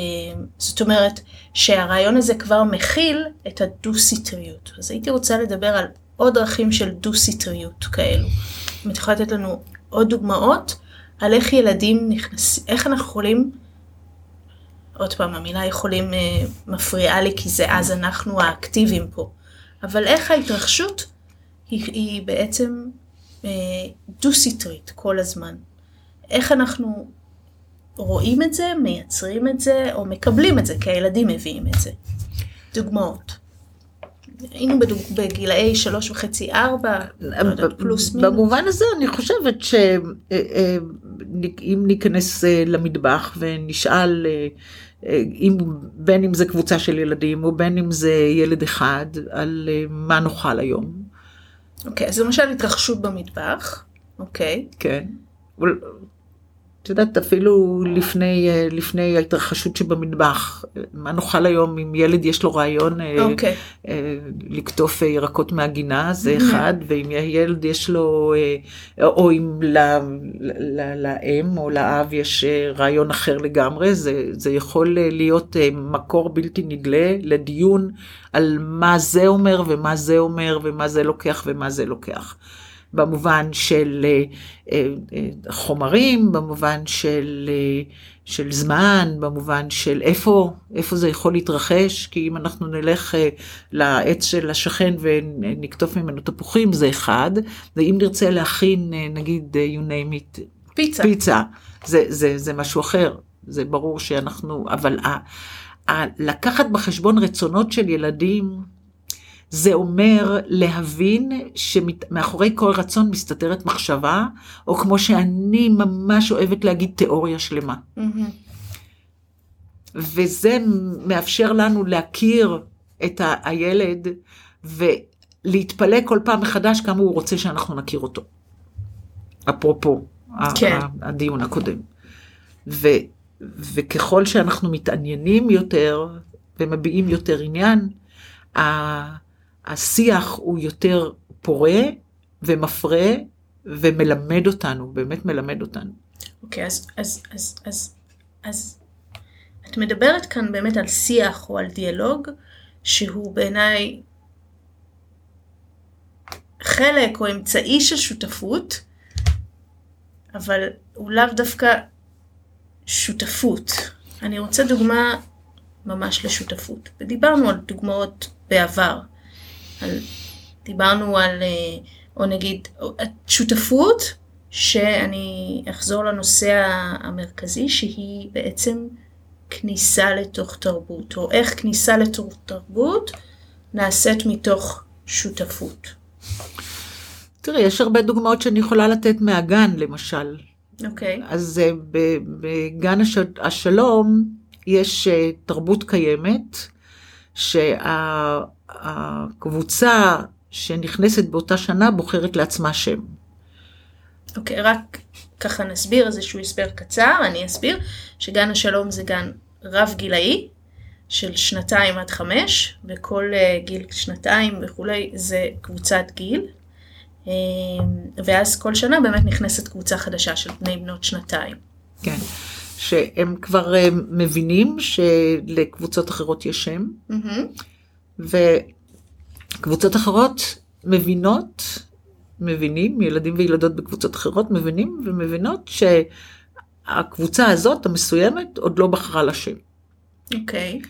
זאת 0.59 0.81
אומרת 0.81 1.21
שהרעיון 1.55 2.17
הזה 2.17 2.35
כבר 2.35 2.65
מכיל 2.65 3.27
את 3.47 3.61
הדו-סיטריות. 3.61 4.73
אז 4.79 4.91
הייתי 4.91 5.11
רוצה 5.11 5.39
לדבר 5.39 5.67
על 5.67 5.87
עוד 6.17 6.35
דרכים 6.35 6.73
של 6.73 6.91
דו-סיטריות 6.91 7.85
כאלו. 7.85 8.29
אם 8.87 8.91
את 8.91 8.97
יכולה 8.97 9.17
לתת 9.17 9.33
לנו 9.33 9.63
עוד 9.89 10.11
דוגמאות 10.11 10.77
על 11.19 11.33
איך 11.33 11.53
ילדים 11.53 12.09
נכנסים, 12.09 12.65
איך 12.69 12.87
אנחנו 12.87 13.05
יכולים, 13.05 13.51
עוד 14.97 15.15
פעם 15.15 15.35
המילה 15.35 15.67
יכולים 15.67 16.15
אה, 16.15 16.19
מפריעה 16.67 17.21
לי 17.21 17.33
כי 17.37 17.49
זה 17.49 17.67
אז 17.69 17.91
אנחנו 17.91 18.41
האקטיביים 18.41 19.09
פה, 19.11 19.31
אבל 19.83 20.07
איך 20.07 20.31
ההתרחשות 20.31 21.07
היא, 21.71 21.85
היא 21.85 22.23
בעצם 22.23 22.85
אה, 23.45 23.51
דו-סיטרית 24.23 24.93
כל 24.95 25.19
הזמן. 25.19 25.55
איך 26.31 26.53
אנחנו 26.53 27.11
רואים 28.05 28.43
את 28.43 28.55
זה, 28.55 28.73
מייצרים 28.83 29.49
את 29.49 29.61
זה, 29.61 29.95
או 29.95 30.05
מקבלים 30.05 30.59
את 30.59 30.67
זה, 30.67 30.75
כי 30.81 30.91
הילדים 30.91 31.27
מביאים 31.27 31.67
את 31.67 31.81
זה. 31.81 31.91
דוגמאות. 32.75 33.37
היינו 34.51 34.79
בדוג... 34.79 34.99
בגילאי 35.15 35.75
שלוש 35.75 36.11
וחצי, 36.11 36.53
ארבע, 36.53 36.99
לא 37.21 37.69
פלוס 37.79 38.15
מינוס. 38.15 38.33
במובן 38.33 38.65
הזה 38.67 38.85
אני 38.97 39.07
חושבת 39.07 39.63
שאם 39.63 40.01
אה, 40.33 40.41
אה, 40.55 40.77
ניכנס 41.77 42.45
אה, 42.45 42.65
למטבח 42.67 43.37
ונשאל, 43.39 44.27
אם, 45.41 45.57
בין 45.95 46.25
אם 46.25 46.35
זה 46.35 46.45
קבוצה 46.45 46.79
של 46.79 46.99
ילדים 46.99 47.45
או 47.45 47.53
בין 47.53 47.79
אם 47.79 47.91
זה 47.91 48.13
ילד 48.13 48.63
אחד, 48.63 49.07
על 49.31 49.69
מה 49.91 50.21
נאכל 50.21 50.59
היום. 50.59 51.03
אוקיי, 51.87 52.09
אז 52.09 52.21
למשל 52.21 52.51
התרחשות 52.51 53.03
במטבח, 53.03 53.85
אוקיי. 54.19 54.67
כן. 54.79 55.05
יודעת, 56.91 57.17
אפילו 57.17 57.83
לפני, 57.87 58.51
אה, 58.51 58.69
לפני 58.71 59.17
ההתרחשות 59.17 59.77
שבמטבח, 59.77 60.65
מה 60.93 61.13
נאכל 61.13 61.47
היום 61.47 61.79
אם 61.79 61.95
ילד 61.95 62.25
יש 62.25 62.43
לו 62.43 62.55
רעיון 62.55 63.01
okay. 63.01 63.21
אוקיי. 63.21 63.55
אה, 63.89 64.19
לקטוף 64.51 65.03
ירקות 65.03 65.53
מהגינה, 65.53 66.13
זה 66.13 66.37
mm-hmm. 66.37 66.43
אחד, 66.43 66.75
ואם 66.87 67.07
ילד 67.11 67.65
יש 67.65 67.91
לו, 67.91 68.35
אה, 68.37 68.57
או 69.07 69.31
אם 69.31 69.61
לאם 70.97 71.59
או 71.59 71.71
לאב 71.71 72.13
יש 72.13 72.45
רעיון 72.77 73.11
אחר 73.11 73.37
לגמרי, 73.37 73.95
זה, 73.95 74.25
זה 74.33 74.51
יכול 74.51 74.99
להיות 75.11 75.57
מקור 75.73 76.29
בלתי 76.29 76.63
נדלה 76.69 77.17
לדיון 77.23 77.91
על 78.33 78.59
מה 78.61 78.99
זה 78.99 79.27
אומר 79.27 79.63
ומה 79.67 79.97
זה 79.97 80.19
אומר 80.19 80.59
ומה 80.63 80.89
זה 80.89 81.03
לוקח 81.03 81.43
ומה 81.47 81.71
זה 81.71 81.87
לוקח. 81.87 82.37
במובן 82.93 83.53
של 83.53 84.01
אה, 84.05 84.23
אה, 84.73 84.87
אה, 85.13 85.29
חומרים, 85.51 86.33
במובן 86.33 86.87
של, 86.87 87.51
של 88.25 88.53
זמן, 88.53 89.09
במובן 89.21 89.71
של 89.71 90.03
איפה, 90.03 90.53
איפה 90.75 90.97
זה 90.97 91.09
יכול 91.09 91.33
להתרחש, 91.33 92.07
כי 92.07 92.29
אם 92.29 92.37
אנחנו 92.37 92.67
נלך 92.67 93.15
לעץ 93.73 94.25
של 94.25 94.51
השכן 94.51 94.95
ונקטוף 95.01 95.97
ממנו 95.97 96.21
תפוחים 96.21 96.73
זה 96.73 96.91
אחד, 96.91 97.31
ואם 97.77 97.97
נרצה 97.99 98.31
להכין 98.31 98.93
נגיד 99.15 99.57
you 99.57 99.91
name 99.91 100.15
it, 100.15 100.41
פיצה, 100.75 101.03
פיצה 101.03 101.43
זה, 101.87 102.05
זה, 102.09 102.39
זה 102.39 102.53
משהו 102.53 102.81
אחר, 102.81 103.17
זה 103.47 103.65
ברור 103.65 103.99
שאנחנו, 103.99 104.65
אבל 104.69 104.99
ה, 104.99 105.17
ה, 105.91 106.05
לקחת 106.19 106.67
בחשבון 106.73 107.19
רצונות 107.19 107.73
של 107.73 107.89
ילדים, 107.89 108.59
זה 109.51 109.75
אומר 109.75 110.41
להבין 110.47 111.51
שמאחורי 111.55 112.53
כל 112.55 112.71
רצון 112.71 113.11
מסתתרת 113.11 113.67
מחשבה, 113.67 114.27
או 114.69 114.75
כמו 114.75 114.99
שאני 114.99 115.69
ממש 115.69 116.33
אוהבת 116.33 116.65
להגיד, 116.65 116.91
תיאוריה 116.95 117.39
שלמה. 117.39 117.75
Mm-hmm. 117.99 118.01
וזה 119.95 120.59
מאפשר 121.07 121.53
לנו 121.53 121.85
להכיר 121.85 122.63
את 123.05 123.21
ה- 123.21 123.35
הילד 123.45 124.09
ולהתפלא 124.65 125.97
כל 126.05 126.19
פעם 126.25 126.41
מחדש 126.41 126.81
כמה 126.81 127.01
הוא 127.01 127.15
רוצה 127.15 127.39
שאנחנו 127.39 127.75
נכיר 127.75 128.01
אותו. 128.01 128.23
אפרופו 129.49 130.05
כן. 130.55 130.79
הדיון 131.03 131.41
הקודם. 131.41 131.77
ו, 132.67 132.89
וככל 133.41 134.25
שאנחנו 134.25 134.71
מתעניינים 134.71 135.51
יותר 135.51 136.09
ומביעים 136.61 137.09
יותר 137.09 137.39
עניין, 137.41 137.89
השיח 139.67 140.35
הוא 140.37 140.59
יותר 140.59 141.13
פורה 141.43 141.81
ומפרה 142.43 143.13
ומלמד 143.65 144.47
אותנו, 144.47 144.93
באמת 144.93 145.25
מלמד 145.25 145.63
אותנו. 145.63 145.91
אוקיי, 146.43 146.65
okay, 146.65 146.67
אז, 146.67 146.87
אז, 146.97 147.23
אז, 147.33 147.57
אז, 147.65 147.95
אז 148.45 148.79
את 149.67 149.77
מדברת 149.77 150.27
כאן 150.27 150.53
באמת 150.53 150.77
על 150.77 150.87
שיח 150.87 151.51
או 151.51 151.59
על 151.59 151.67
דיאלוג 151.67 152.29
שהוא 152.83 153.35
בעיניי 153.35 154.03
חלק 156.63 157.21
או 157.21 157.31
אמצעי 157.31 157.81
של 157.81 157.97
שותפות, 157.97 158.81
אבל 160.35 160.69
הוא 160.95 161.11
לאו 161.11 161.25
דווקא 161.37 161.81
שותפות. 162.87 163.71
אני 164.23 164.39
רוצה 164.39 164.65
דוגמה 164.65 165.21
ממש 165.87 166.25
לשותפות. 166.25 166.89
ודיברנו 167.01 167.49
על 167.49 167.57
דוגמאות 167.57 168.31
בעבר. 168.49 169.01
על, 169.81 169.99
דיברנו 170.65 171.19
על, 171.19 171.43
אה, 171.43 171.49
או 172.17 172.27
נגיד, 172.27 172.69
שותפות, 173.27 174.15
שאני 174.51 175.63
אחזור 175.71 176.05
לנושא 176.05 176.63
המרכזי, 177.01 177.69
שהיא 177.69 178.29
בעצם 178.33 178.89
כניסה 179.51 180.15
לתוך 180.15 180.57
תרבות, 180.57 181.17
או 181.17 181.31
איך 181.31 181.61
כניסה 181.61 181.97
לתוך 181.97 182.35
תרבות 182.47 183.11
נעשית 183.75 184.27
מתוך 184.27 184.83
שותפות? 185.07 185.87
תראי, 187.41 187.61
יש 187.63 187.81
הרבה 187.81 188.03
דוגמאות 188.03 188.43
שאני 188.43 188.59
יכולה 188.59 188.89
לתת 188.89 189.17
מהגן, 189.21 189.71
למשל. 189.77 190.37
אוקיי. 190.87 191.23
אז 191.29 191.59
אה, 191.59 191.71
בגן 192.41 193.01
הש... 193.01 193.19
השלום 193.41 194.25
יש 194.67 195.09
אה, 195.09 195.31
תרבות 195.47 195.85
קיימת, 195.85 196.57
שהקבוצה 198.71 200.17
שנכנסת 200.51 201.25
באותה 201.25 201.57
שנה 201.57 201.91
בוחרת 201.91 202.37
לעצמה 202.37 202.73
שם. 202.73 203.01
אוקיי, 204.37 204.63
רק 204.63 204.99
ככה 205.41 205.65
נסביר 205.65 206.07
איזשהו 206.07 206.41
הסבר 206.41 206.69
קצר, 206.75 207.21
אני 207.27 207.47
אסביר 207.47 207.79
שגן 208.19 208.51
השלום 208.51 208.91
זה 208.91 209.03
גן 209.03 209.31
רב 209.65 209.95
גילאי 209.97 210.49
של 211.09 211.37
שנתיים 211.37 211.99
עד 211.99 212.11
חמש, 212.11 212.79
וכל 212.85 213.31
אה, 213.35 213.59
גיל 213.65 213.87
שנתיים 213.91 214.59
וכולי 214.63 215.11
זה 215.15 215.49
קבוצת 215.61 216.05
גיל. 216.15 216.47
אה, 217.29 217.33
ואז 218.25 218.57
כל 218.57 218.75
שנה 218.75 219.01
באמת 219.01 219.25
נכנסת 219.25 219.69
קבוצה 219.69 219.99
חדשה 219.99 220.37
של 220.37 220.51
בני 220.61 220.77
בנות 220.77 221.05
שנתיים. 221.05 221.57
כן. 222.03 222.17
שהם 222.81 223.37
כבר 223.37 223.75
אה, 223.75 223.89
מבינים 224.11 224.77
שלקבוצות 224.81 226.11
אחרות 226.11 226.47
יש 226.47 226.65
שם, 226.65 226.87
מהמם. 227.09 227.47
וקבוצות 229.59 229.97
אחרות 229.97 230.59
מבינות, 230.85 231.79
מבינים, 232.41 233.01
ילדים 233.01 233.35
וילדות 233.37 233.77
בקבוצות 233.77 234.17
אחרות 234.17 234.51
מבינים 234.51 235.01
ומבינות 235.05 235.71
שהקבוצה 236.87 237.47
הזאת, 237.47 237.87
המסוימת, 237.87 238.59
עוד 238.59 238.79
לא 238.79 238.87
בחרה 238.87 239.23
לה 239.23 239.35
שם. 239.35 239.55
אוקיי. 240.35 240.81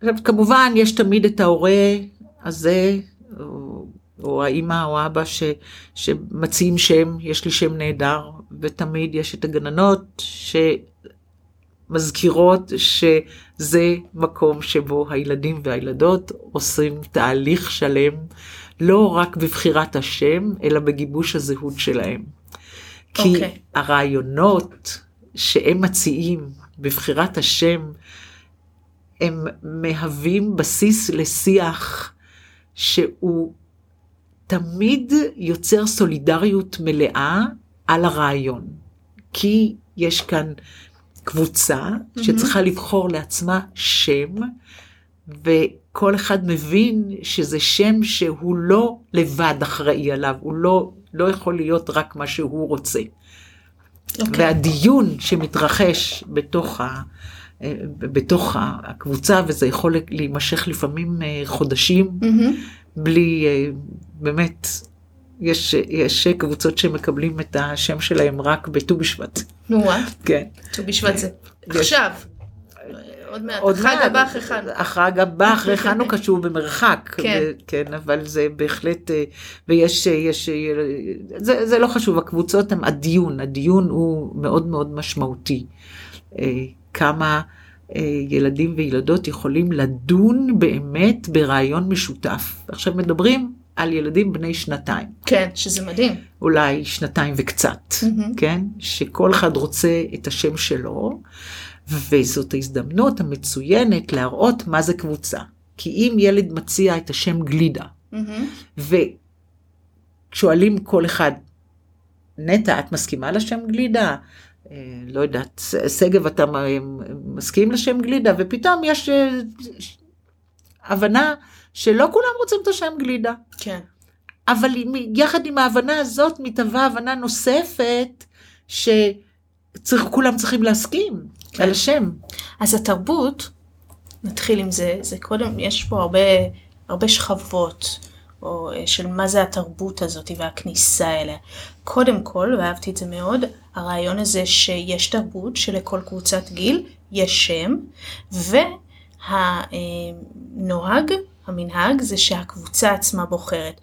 עכשיו, 0.00 0.14
כמובן, 0.24 0.72
יש 0.76 0.92
תמיד 0.92 1.24
את 1.24 1.40
ההורה 1.40 1.96
הזה, 2.44 2.98
או, 3.40 3.86
או 4.22 4.44
האימא 4.44 4.84
או 4.84 4.98
האבא 4.98 5.24
ש, 5.24 5.42
שמציעים 5.94 6.78
שם, 6.78 7.16
יש 7.20 7.44
לי 7.44 7.50
שם 7.50 7.74
נהדר, 7.74 8.30
ותמיד 8.60 9.14
יש 9.14 9.34
את 9.34 9.44
הגננות 9.44 10.22
שמזכירות 11.88 12.72
שזה 12.76 13.96
מקום 14.14 14.62
שבו 14.62 15.10
הילדים 15.10 15.60
והילדות 15.64 16.32
עושים 16.52 17.00
תהליך 17.12 17.70
שלם, 17.70 18.14
לא 18.80 19.16
רק 19.16 19.36
בבחירת 19.36 19.96
השם, 19.96 20.52
אלא 20.62 20.80
בגיבוש 20.80 21.36
הזהות 21.36 21.74
שלהם. 21.78 22.24
כי 23.14 23.34
אוקיי. 23.34 23.58
הרעיונות 23.74 25.00
שהם 25.34 25.80
מציעים 25.80 26.50
בבחירת 26.78 27.38
השם, 27.38 27.92
הם 29.20 29.44
מהווים 29.62 30.56
בסיס 30.56 31.10
לשיח 31.10 32.12
שהוא 32.74 33.52
תמיד 34.46 35.12
יוצר 35.36 35.86
סולידריות 35.86 36.76
מלאה 36.80 37.44
על 37.88 38.04
הרעיון. 38.04 38.66
כי 39.32 39.74
יש 39.96 40.20
כאן 40.20 40.52
קבוצה 41.24 41.88
שצריכה 42.22 42.62
לבחור 42.62 43.08
לעצמה 43.08 43.60
שם, 43.74 44.34
וכל 45.44 46.14
אחד 46.14 46.46
מבין 46.46 47.10
שזה 47.22 47.60
שם 47.60 48.02
שהוא 48.02 48.56
לא 48.56 48.98
לבד 49.12 49.54
אחראי 49.62 50.12
עליו, 50.12 50.34
הוא 50.40 50.54
לא, 50.54 50.92
לא 51.14 51.30
יכול 51.30 51.56
להיות 51.56 51.90
רק 51.90 52.16
מה 52.16 52.26
שהוא 52.26 52.68
רוצה. 52.68 53.00
אוקיי. 54.20 54.44
והדיון 54.44 55.20
שמתרחש 55.20 56.24
בתוך, 56.28 56.80
ה, 56.80 57.02
אה, 57.62 57.74
בתוך 57.98 58.56
הקבוצה, 58.60 59.42
וזה 59.46 59.66
יכול 59.66 59.96
להימשך 60.10 60.68
לפעמים 60.68 61.22
אה, 61.22 61.42
חודשים, 61.44 62.10
מהמם. 62.20 62.54
בלי, 62.96 63.44
אה, 63.46 63.70
באמת, 64.20 64.68
יש, 65.40 65.74
יש 65.74 66.28
קבוצות 66.28 66.78
שמקבלים 66.78 67.40
את 67.40 67.56
השם 67.60 68.00
שלהם 68.00 68.40
רק 68.40 68.68
בט"ו 68.68 68.96
בשבט. 68.96 69.40
נו 69.68 69.78
מה? 69.84 70.06
כן. 70.24 70.44
ט"ו 70.72 70.82
בשבט 70.86 71.16
זה 71.16 71.28
יש- 71.70 71.76
עכשיו. 71.76 72.10
עוד 73.30 73.44
מעט. 73.44 73.60
עוד 73.62 73.78
החג 73.78 73.96
הבא 74.02 74.22
אחרי 74.22 74.40
חנוכה. 74.40 74.80
החג 74.80 75.18
הבא 75.18 75.52
אחרי 75.52 75.76
חנוכה 75.76 76.18
שהוא 76.18 76.38
במרחק. 76.38 77.10
כן. 77.22 77.40
ו- 77.42 77.52
כן, 77.66 77.94
אבל 77.94 78.24
זה 78.24 78.46
בהחלט, 78.56 79.10
אה, 79.10 79.24
ויש, 79.68 80.06
אה, 80.08 80.12
יש, 80.12 80.48
אה, 80.48 80.54
זה, 81.36 81.66
זה 81.66 81.78
לא 81.78 81.86
חשוב, 81.86 82.18
הקבוצות 82.18 82.72
הם 82.72 82.84
הדיון, 82.84 83.40
הדיון 83.40 83.88
הוא 83.90 84.42
מאוד 84.42 84.66
מאוד 84.66 84.94
משמעותי. 84.94 85.66
אה, 86.38 86.44
כמה 86.94 87.40
אה, 87.96 88.00
ילדים 88.28 88.74
וילדות 88.76 89.28
יכולים 89.28 89.72
לדון 89.72 90.58
באמת 90.58 91.28
ברעיון 91.28 91.88
משותף. 91.88 92.56
עכשיו 92.68 92.94
מדברים 92.94 93.52
על 93.78 93.92
ילדים 93.92 94.32
בני 94.32 94.54
שנתיים. 94.54 95.06
כן, 95.26 95.48
שזה 95.54 95.86
מדהים. 95.86 96.14
אולי 96.42 96.84
שנתיים 96.84 97.34
וקצת, 97.36 97.94
מהמם. 98.02 98.34
כן? 98.34 98.60
שכל 98.78 99.30
אחד 99.30 99.56
רוצה 99.56 100.02
את 100.14 100.26
השם 100.26 100.56
שלו, 100.56 101.22
וזאת 101.88 102.54
ההזדמנות 102.54 103.20
המצוינת 103.20 104.12
להראות 104.12 104.66
מה 104.66 104.82
זה 104.82 104.94
קבוצה. 104.94 105.38
כי 105.76 105.90
אם 105.90 106.16
ילד 106.18 106.52
מציע 106.52 106.96
את 106.96 107.10
השם 107.10 107.42
גלידה, 107.42 107.84
מהמם. 108.12 108.46
ושואלים 110.32 110.78
כל 110.78 111.06
אחד, 111.06 111.32
נטע, 112.38 112.78
את 112.78 112.92
מסכימה 112.92 113.30
לשם 113.30 113.58
גלידה? 113.68 114.16
אה, 114.70 114.76
לא 115.06 115.20
יודעת, 115.20 115.62
שגב, 115.98 116.26
אתה 116.26 116.44
מסכים 117.24 117.72
לשם 117.72 118.00
גלידה? 118.00 118.32
ופתאום 118.38 118.82
יש 118.84 119.08
אה, 119.08 119.30
הבנה 120.84 121.34
שלא 121.78 122.06
כולם 122.12 122.28
רוצים 122.40 122.58
את 122.62 122.68
השם 122.68 122.92
גלידה. 122.98 123.32
כן. 123.58 123.80
אבל 124.48 124.70
יחד 125.14 125.46
עם 125.46 125.58
ההבנה 125.58 126.00
הזאת 126.00 126.40
מתהווה 126.40 126.86
הבנה 126.86 127.14
נוספת 127.14 128.24
שכולם 128.68 130.36
צריכים 130.36 130.62
להסכים 130.62 131.26
כן. 131.52 131.62
על 131.62 131.70
השם. 131.70 132.10
אז 132.60 132.74
התרבות, 132.74 133.50
נתחיל 134.24 134.58
עם 134.58 134.70
זה, 134.70 134.98
זה 135.00 135.16
קודם, 135.18 135.58
יש 135.58 135.84
פה 135.84 136.00
הרבה, 136.00 136.18
הרבה 136.88 137.08
שכבות, 137.08 137.98
או 138.42 138.72
אה, 138.72 138.86
של 138.86 139.06
מה 139.06 139.28
זה 139.28 139.42
התרבות 139.42 140.02
הזאת 140.02 140.30
והכניסה 140.36 141.20
אליה. 141.20 141.38
קודם 141.84 142.22
כל, 142.22 142.54
ואהבתי 142.58 142.90
את 142.90 142.96
זה 142.96 143.06
מאוד, 143.06 143.40
הרעיון 143.74 144.18
הזה 144.18 144.46
שיש 144.46 145.08
תרבות 145.08 145.56
שלכל 145.56 146.00
קבוצת 146.06 146.50
גיל 146.50 146.86
יש 147.12 147.46
שם, 147.46 147.76
והנוהג, 149.30 151.12
המנהג, 151.48 152.00
זה 152.00 152.16
שהקבוצה 152.16 152.90
עצמה 152.90 153.26
בוחרת. 153.26 153.80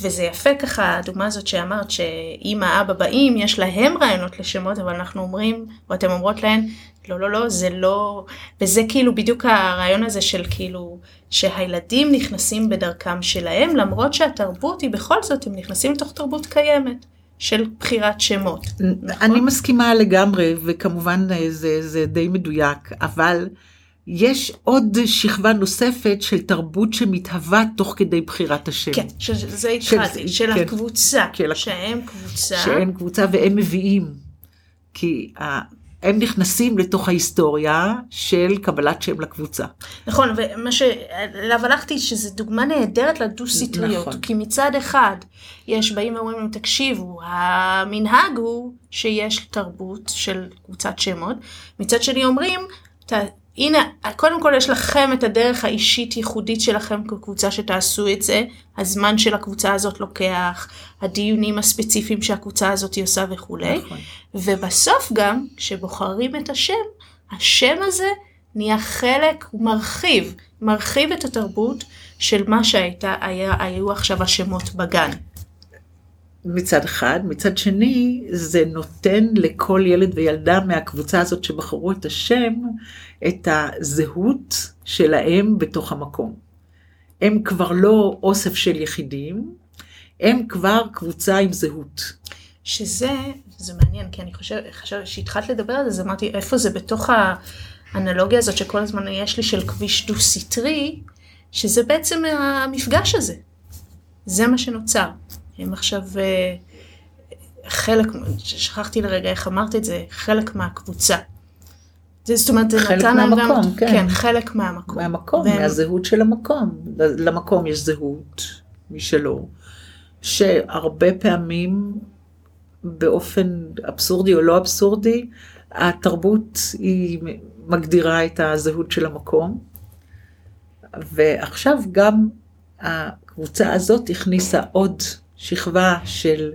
וזה 0.00 0.22
יפה 0.22 0.54
ככה, 0.54 0.98
הדוגמה 0.98 1.26
הזאת 1.26 1.46
שאמרת 1.46 1.90
שאמא, 1.90 2.80
אבא 2.80 2.92
באים, 2.92 3.36
יש 3.36 3.58
להם 3.58 3.98
רעיונות 3.98 4.40
לשמות, 4.40 4.78
אבל 4.78 4.94
אנחנו 4.94 5.22
אומרים, 5.22 5.66
או 5.90 5.94
אתם 5.94 6.10
אומרות 6.10 6.42
להן, 6.42 6.68
לא, 7.08 7.20
לא, 7.20 7.30
לא, 7.30 7.48
זה 7.48 7.70
לא... 7.70 8.24
וזה 8.60 8.82
כאילו 8.88 9.14
בדיוק 9.14 9.44
הרעיון 9.44 10.02
הזה 10.02 10.20
של 10.20 10.44
כאילו, 10.50 10.98
שהילדים 11.30 12.12
נכנסים 12.12 12.68
בדרכם 12.68 13.22
שלהם, 13.22 13.76
למרות 13.76 14.14
שהתרבות 14.14 14.80
היא 14.80 14.90
בכל 14.90 15.22
זאת, 15.22 15.46
הם 15.46 15.52
נכנסים 15.56 15.92
לתוך 15.92 16.12
תרבות 16.12 16.46
קיימת, 16.46 17.06
של 17.38 17.64
בחירת 17.80 18.20
שמות. 18.20 18.66
אני 19.20 19.40
מסכימה 19.40 19.94
לגמרי, 19.94 20.54
וכמובן 20.64 21.26
אה, 21.30 21.50
זה, 21.50 21.88
זה 21.88 22.06
די 22.06 22.28
מדויק, 22.28 22.92
אבל 23.00 23.48
יש 24.06 24.52
עוד 24.64 24.98
שכבה 25.06 25.52
נוספת 25.52 26.16
של 26.20 26.40
תרבות 26.42 26.92
שמתהווה 26.92 27.64
תוך 27.76 27.94
כדי 27.96 28.20
בחירת 28.20 28.68
השם. 28.68 28.92
כן, 28.92 29.06
שזה 29.18 29.68
התחלתי, 29.68 30.28
של 30.28 30.54
כן. 30.54 30.60
הקבוצה, 30.60 31.26
של 31.32 31.52
ה- 31.52 31.54
שהם 31.54 32.00
קבוצה. 32.06 32.56
שאין 32.56 32.92
קבוצה 32.92 33.24
והם 33.32 33.56
מביאים. 33.56 34.06
כי 34.94 35.32
ה- 35.40 35.60
הם 36.02 36.18
נכנסים 36.18 36.78
לתוך 36.78 37.08
ההיסטוריה 37.08 37.94
של 38.10 38.58
קבלת 38.62 39.02
שם 39.02 39.20
לקבוצה. 39.20 39.64
נכון, 40.06 40.28
ומה 40.36 40.72
שאליו 40.72 41.60
הלכתי, 41.64 41.98
שזו 41.98 42.30
דוגמה 42.34 42.64
נהדרת 42.64 43.20
לדו-סטריות. 43.20 44.08
נכון. 44.08 44.20
כי 44.20 44.34
מצד 44.34 44.70
אחד, 44.78 45.16
יש 45.68 45.92
באים 45.92 46.14
ואומרים 46.14 46.38
להם, 46.38 46.48
תקשיבו, 46.50 47.18
המנהג 47.24 48.36
הוא 48.36 48.72
שיש 48.90 49.36
תרבות 49.50 50.12
של 50.14 50.44
קבוצת 50.66 50.98
שמות, 50.98 51.36
מצד 51.80 52.02
שני 52.02 52.24
אומרים, 52.24 52.60
הנה, 53.58 53.78
קודם 54.16 54.42
כל 54.42 54.52
יש 54.56 54.70
לכם 54.70 55.10
את 55.12 55.24
הדרך 55.24 55.64
האישית 55.64 56.16
ייחודית 56.16 56.60
שלכם 56.60 57.04
כקבוצה 57.08 57.50
שתעשו 57.50 58.08
את 58.08 58.22
זה, 58.22 58.44
הזמן 58.78 59.18
של 59.18 59.34
הקבוצה 59.34 59.74
הזאת 59.74 60.00
לוקח, 60.00 60.68
הדיונים 61.00 61.58
הספציפיים 61.58 62.22
שהקבוצה 62.22 62.72
הזאת 62.72 62.98
עושה 62.98 63.24
וכולי. 63.30 63.78
נכון. 63.78 63.98
ובסוף 64.34 65.12
גם, 65.12 65.46
כשבוחרים 65.56 66.36
את 66.36 66.50
השם, 66.50 66.74
השם 67.32 67.76
הזה 67.80 68.08
נהיה 68.54 68.78
חלק, 68.78 69.44
הוא 69.50 69.64
מרחיב, 69.64 70.34
מרחיב 70.62 71.12
את 71.12 71.24
התרבות 71.24 71.84
של 72.18 72.42
מה 72.46 72.64
שהייתה, 72.64 73.14
היה, 73.20 73.54
היו 73.58 73.92
עכשיו 73.92 74.22
השמות 74.22 74.74
בגן. 74.74 75.10
מצד 76.44 76.84
אחד, 76.84 77.20
מצד 77.24 77.58
שני, 77.58 78.24
זה 78.30 78.64
נותן 78.66 79.26
לכל 79.34 79.84
ילד 79.86 80.12
וילדה 80.14 80.60
מהקבוצה 80.60 81.20
הזאת 81.20 81.44
שבחרו 81.44 81.92
את 81.92 82.04
השם, 82.04 82.52
את 83.28 83.48
הזהות 83.50 84.72
שלהם 84.84 85.58
בתוך 85.58 85.92
המקום. 85.92 86.34
הם 87.20 87.42
כבר 87.42 87.72
לא 87.72 88.18
אוסף 88.22 88.54
של 88.54 88.76
יחידים, 88.76 89.54
הם 90.20 90.46
כבר 90.48 90.82
קבוצה 90.92 91.38
עם 91.38 91.52
זהות. 91.52 92.12
שזה, 92.64 93.10
זה 93.56 93.72
מעניין, 93.74 94.10
כי 94.10 94.22
אני 94.22 94.34
חושבת, 94.34 94.64
חושב, 94.80 95.00
כשהתחלת 95.04 95.48
לדבר 95.48 95.72
על 95.72 95.90
זה, 95.90 96.02
אז 96.02 96.06
אמרתי, 96.06 96.30
איפה 96.34 96.58
זה 96.58 96.70
בתוך 96.70 97.10
האנלוגיה 97.94 98.38
הזאת 98.38 98.56
שכל 98.56 98.78
הזמן 98.78 99.08
יש 99.08 99.36
לי 99.36 99.42
של 99.42 99.68
כביש 99.68 100.06
דו-סטרי, 100.06 101.00
שזה 101.52 101.82
בעצם 101.82 102.22
המפגש 102.24 103.14
הזה. 103.14 103.34
זה 104.26 104.46
מה 104.46 104.58
שנוצר. 104.58 105.10
הם 105.58 105.72
עכשיו 105.72 106.02
אה, 106.16 106.56
חלק, 107.66 108.06
שכחתי 108.38 109.02
לרגע 109.02 109.30
איך 109.30 109.48
אמרת 109.48 109.74
את 109.74 109.84
זה, 109.84 110.04
חלק 110.10 110.54
מהקבוצה. 110.54 111.16
זה, 112.24 112.36
זאת 112.36 112.50
אומרת, 112.50 112.70
זה 112.70 112.78
נתן 112.78 113.16
להם 113.16 113.30
גם... 113.30 113.60
כן. 113.76 113.86
כן, 113.86 114.08
חלק 114.08 114.54
מהמקום. 114.54 114.98
מהמקום, 114.98 115.40
והם... 115.40 115.62
מהזהות 115.62 116.04
של 116.04 116.20
המקום. 116.20 116.78
למקום 116.98 117.66
יש 117.66 117.78
זהות 117.78 118.42
משלו, 118.90 119.48
שהרבה 120.22 121.14
פעמים 121.14 121.92
באופן 122.84 123.64
אבסורדי 123.88 124.34
או 124.34 124.40
לא 124.40 124.56
אבסורדי, 124.58 125.26
התרבות 125.72 126.58
היא 126.78 127.20
מגדירה 127.66 128.24
את 128.24 128.40
הזהות 128.40 128.92
של 128.92 129.06
המקום. 129.06 129.58
ועכשיו 131.12 131.78
גם 131.92 132.28
הקבוצה 132.80 133.72
הזאת 133.72 134.10
הכניסה 134.10 134.60
עוד 134.72 135.02
שכבה 135.42 135.98
של, 136.04 136.52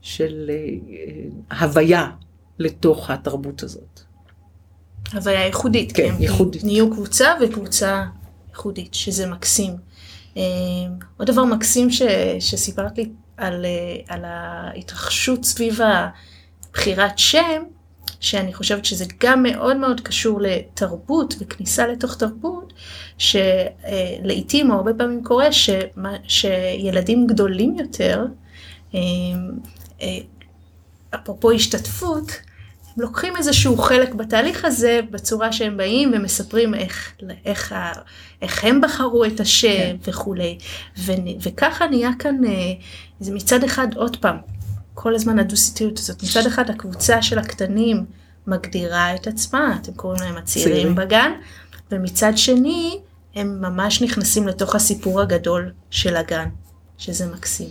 של 0.00 0.50
אה, 0.50 1.58
הוויה 1.60 2.10
לתוך 2.58 3.10
התרבות 3.10 3.62
הזאת. 3.62 4.00
הוויה 5.12 5.44
ייחודית, 5.44 5.92
כן, 5.92 6.08
כן 6.08 6.22
ייחודית. 6.22 6.64
נהיו 6.64 6.90
קבוצה 6.90 7.34
וקבוצה 7.40 8.04
ייחודית, 8.48 8.94
שזה 8.94 9.26
מקסים. 9.26 9.76
אה, 10.36 10.42
עוד 11.16 11.30
דבר 11.30 11.44
מקסים 11.44 11.90
ש, 11.90 12.02
שסיפרת 12.40 12.98
לי 12.98 13.10
על, 13.36 13.64
אה, 13.64 14.14
על 14.14 14.24
ההתרחשות 14.24 15.44
סביב 15.44 15.80
הבחירת 15.82 17.18
שם, 17.18 17.62
שאני 18.20 18.54
חושבת 18.54 18.84
שזה 18.84 19.04
גם 19.20 19.42
מאוד 19.42 19.76
מאוד 19.76 20.00
קשור 20.00 20.40
לתרבות 20.40 21.34
וכניסה 21.40 21.86
לתוך 21.86 22.16
תרבות, 22.16 22.72
שלעיתים 23.18 24.70
או 24.70 24.76
הרבה 24.76 24.94
פעמים 24.94 25.24
קורה 25.24 25.52
שמה, 25.52 26.16
שילדים 26.28 27.26
גדולים 27.26 27.78
יותר, 27.78 28.26
אה, 28.94 29.00
אה, 30.02 30.18
אפרופו 31.14 31.50
השתתפות, 31.50 32.32
הם 32.96 33.02
לוקחים 33.02 33.36
איזשהו 33.36 33.76
חלק 33.76 34.14
בתהליך 34.14 34.64
הזה 34.64 35.00
בצורה 35.10 35.52
שהם 35.52 35.76
באים 35.76 36.12
ומספרים 36.14 36.74
איך, 36.74 37.12
איך, 37.44 37.74
איך 38.42 38.64
הם 38.64 38.80
בחרו 38.80 39.24
את 39.24 39.40
השם 39.40 39.68
כן. 39.68 39.96
וכולי. 40.10 40.58
ו, 40.98 41.12
וככה 41.42 41.86
נהיה 41.86 42.10
כאן, 42.18 42.44
אה, 42.44 42.72
זה 43.20 43.34
מצד 43.34 43.64
אחד 43.64 43.88
עוד 43.96 44.16
פעם, 44.16 44.36
כל 44.96 45.14
הזמן 45.14 45.38
הדו-סיטיות 45.38 45.98
הזאת, 45.98 46.22
מצד 46.22 46.46
אחד 46.46 46.70
הקבוצה 46.70 47.22
של 47.22 47.38
הקטנים 47.38 48.04
מגדירה 48.46 49.14
את 49.14 49.26
עצמה, 49.26 49.78
אתם 49.82 49.92
קוראים 49.92 50.22
להם 50.22 50.36
הצעירים 50.36 50.94
בגן, 50.94 51.30
ומצד 51.90 52.32
שני 52.36 53.00
הם 53.34 53.60
ממש 53.60 54.02
נכנסים 54.02 54.48
לתוך 54.48 54.74
הסיפור 54.74 55.20
הגדול 55.20 55.72
של 55.90 56.16
הגן, 56.16 56.48
שזה 56.98 57.26
מקסים. 57.26 57.68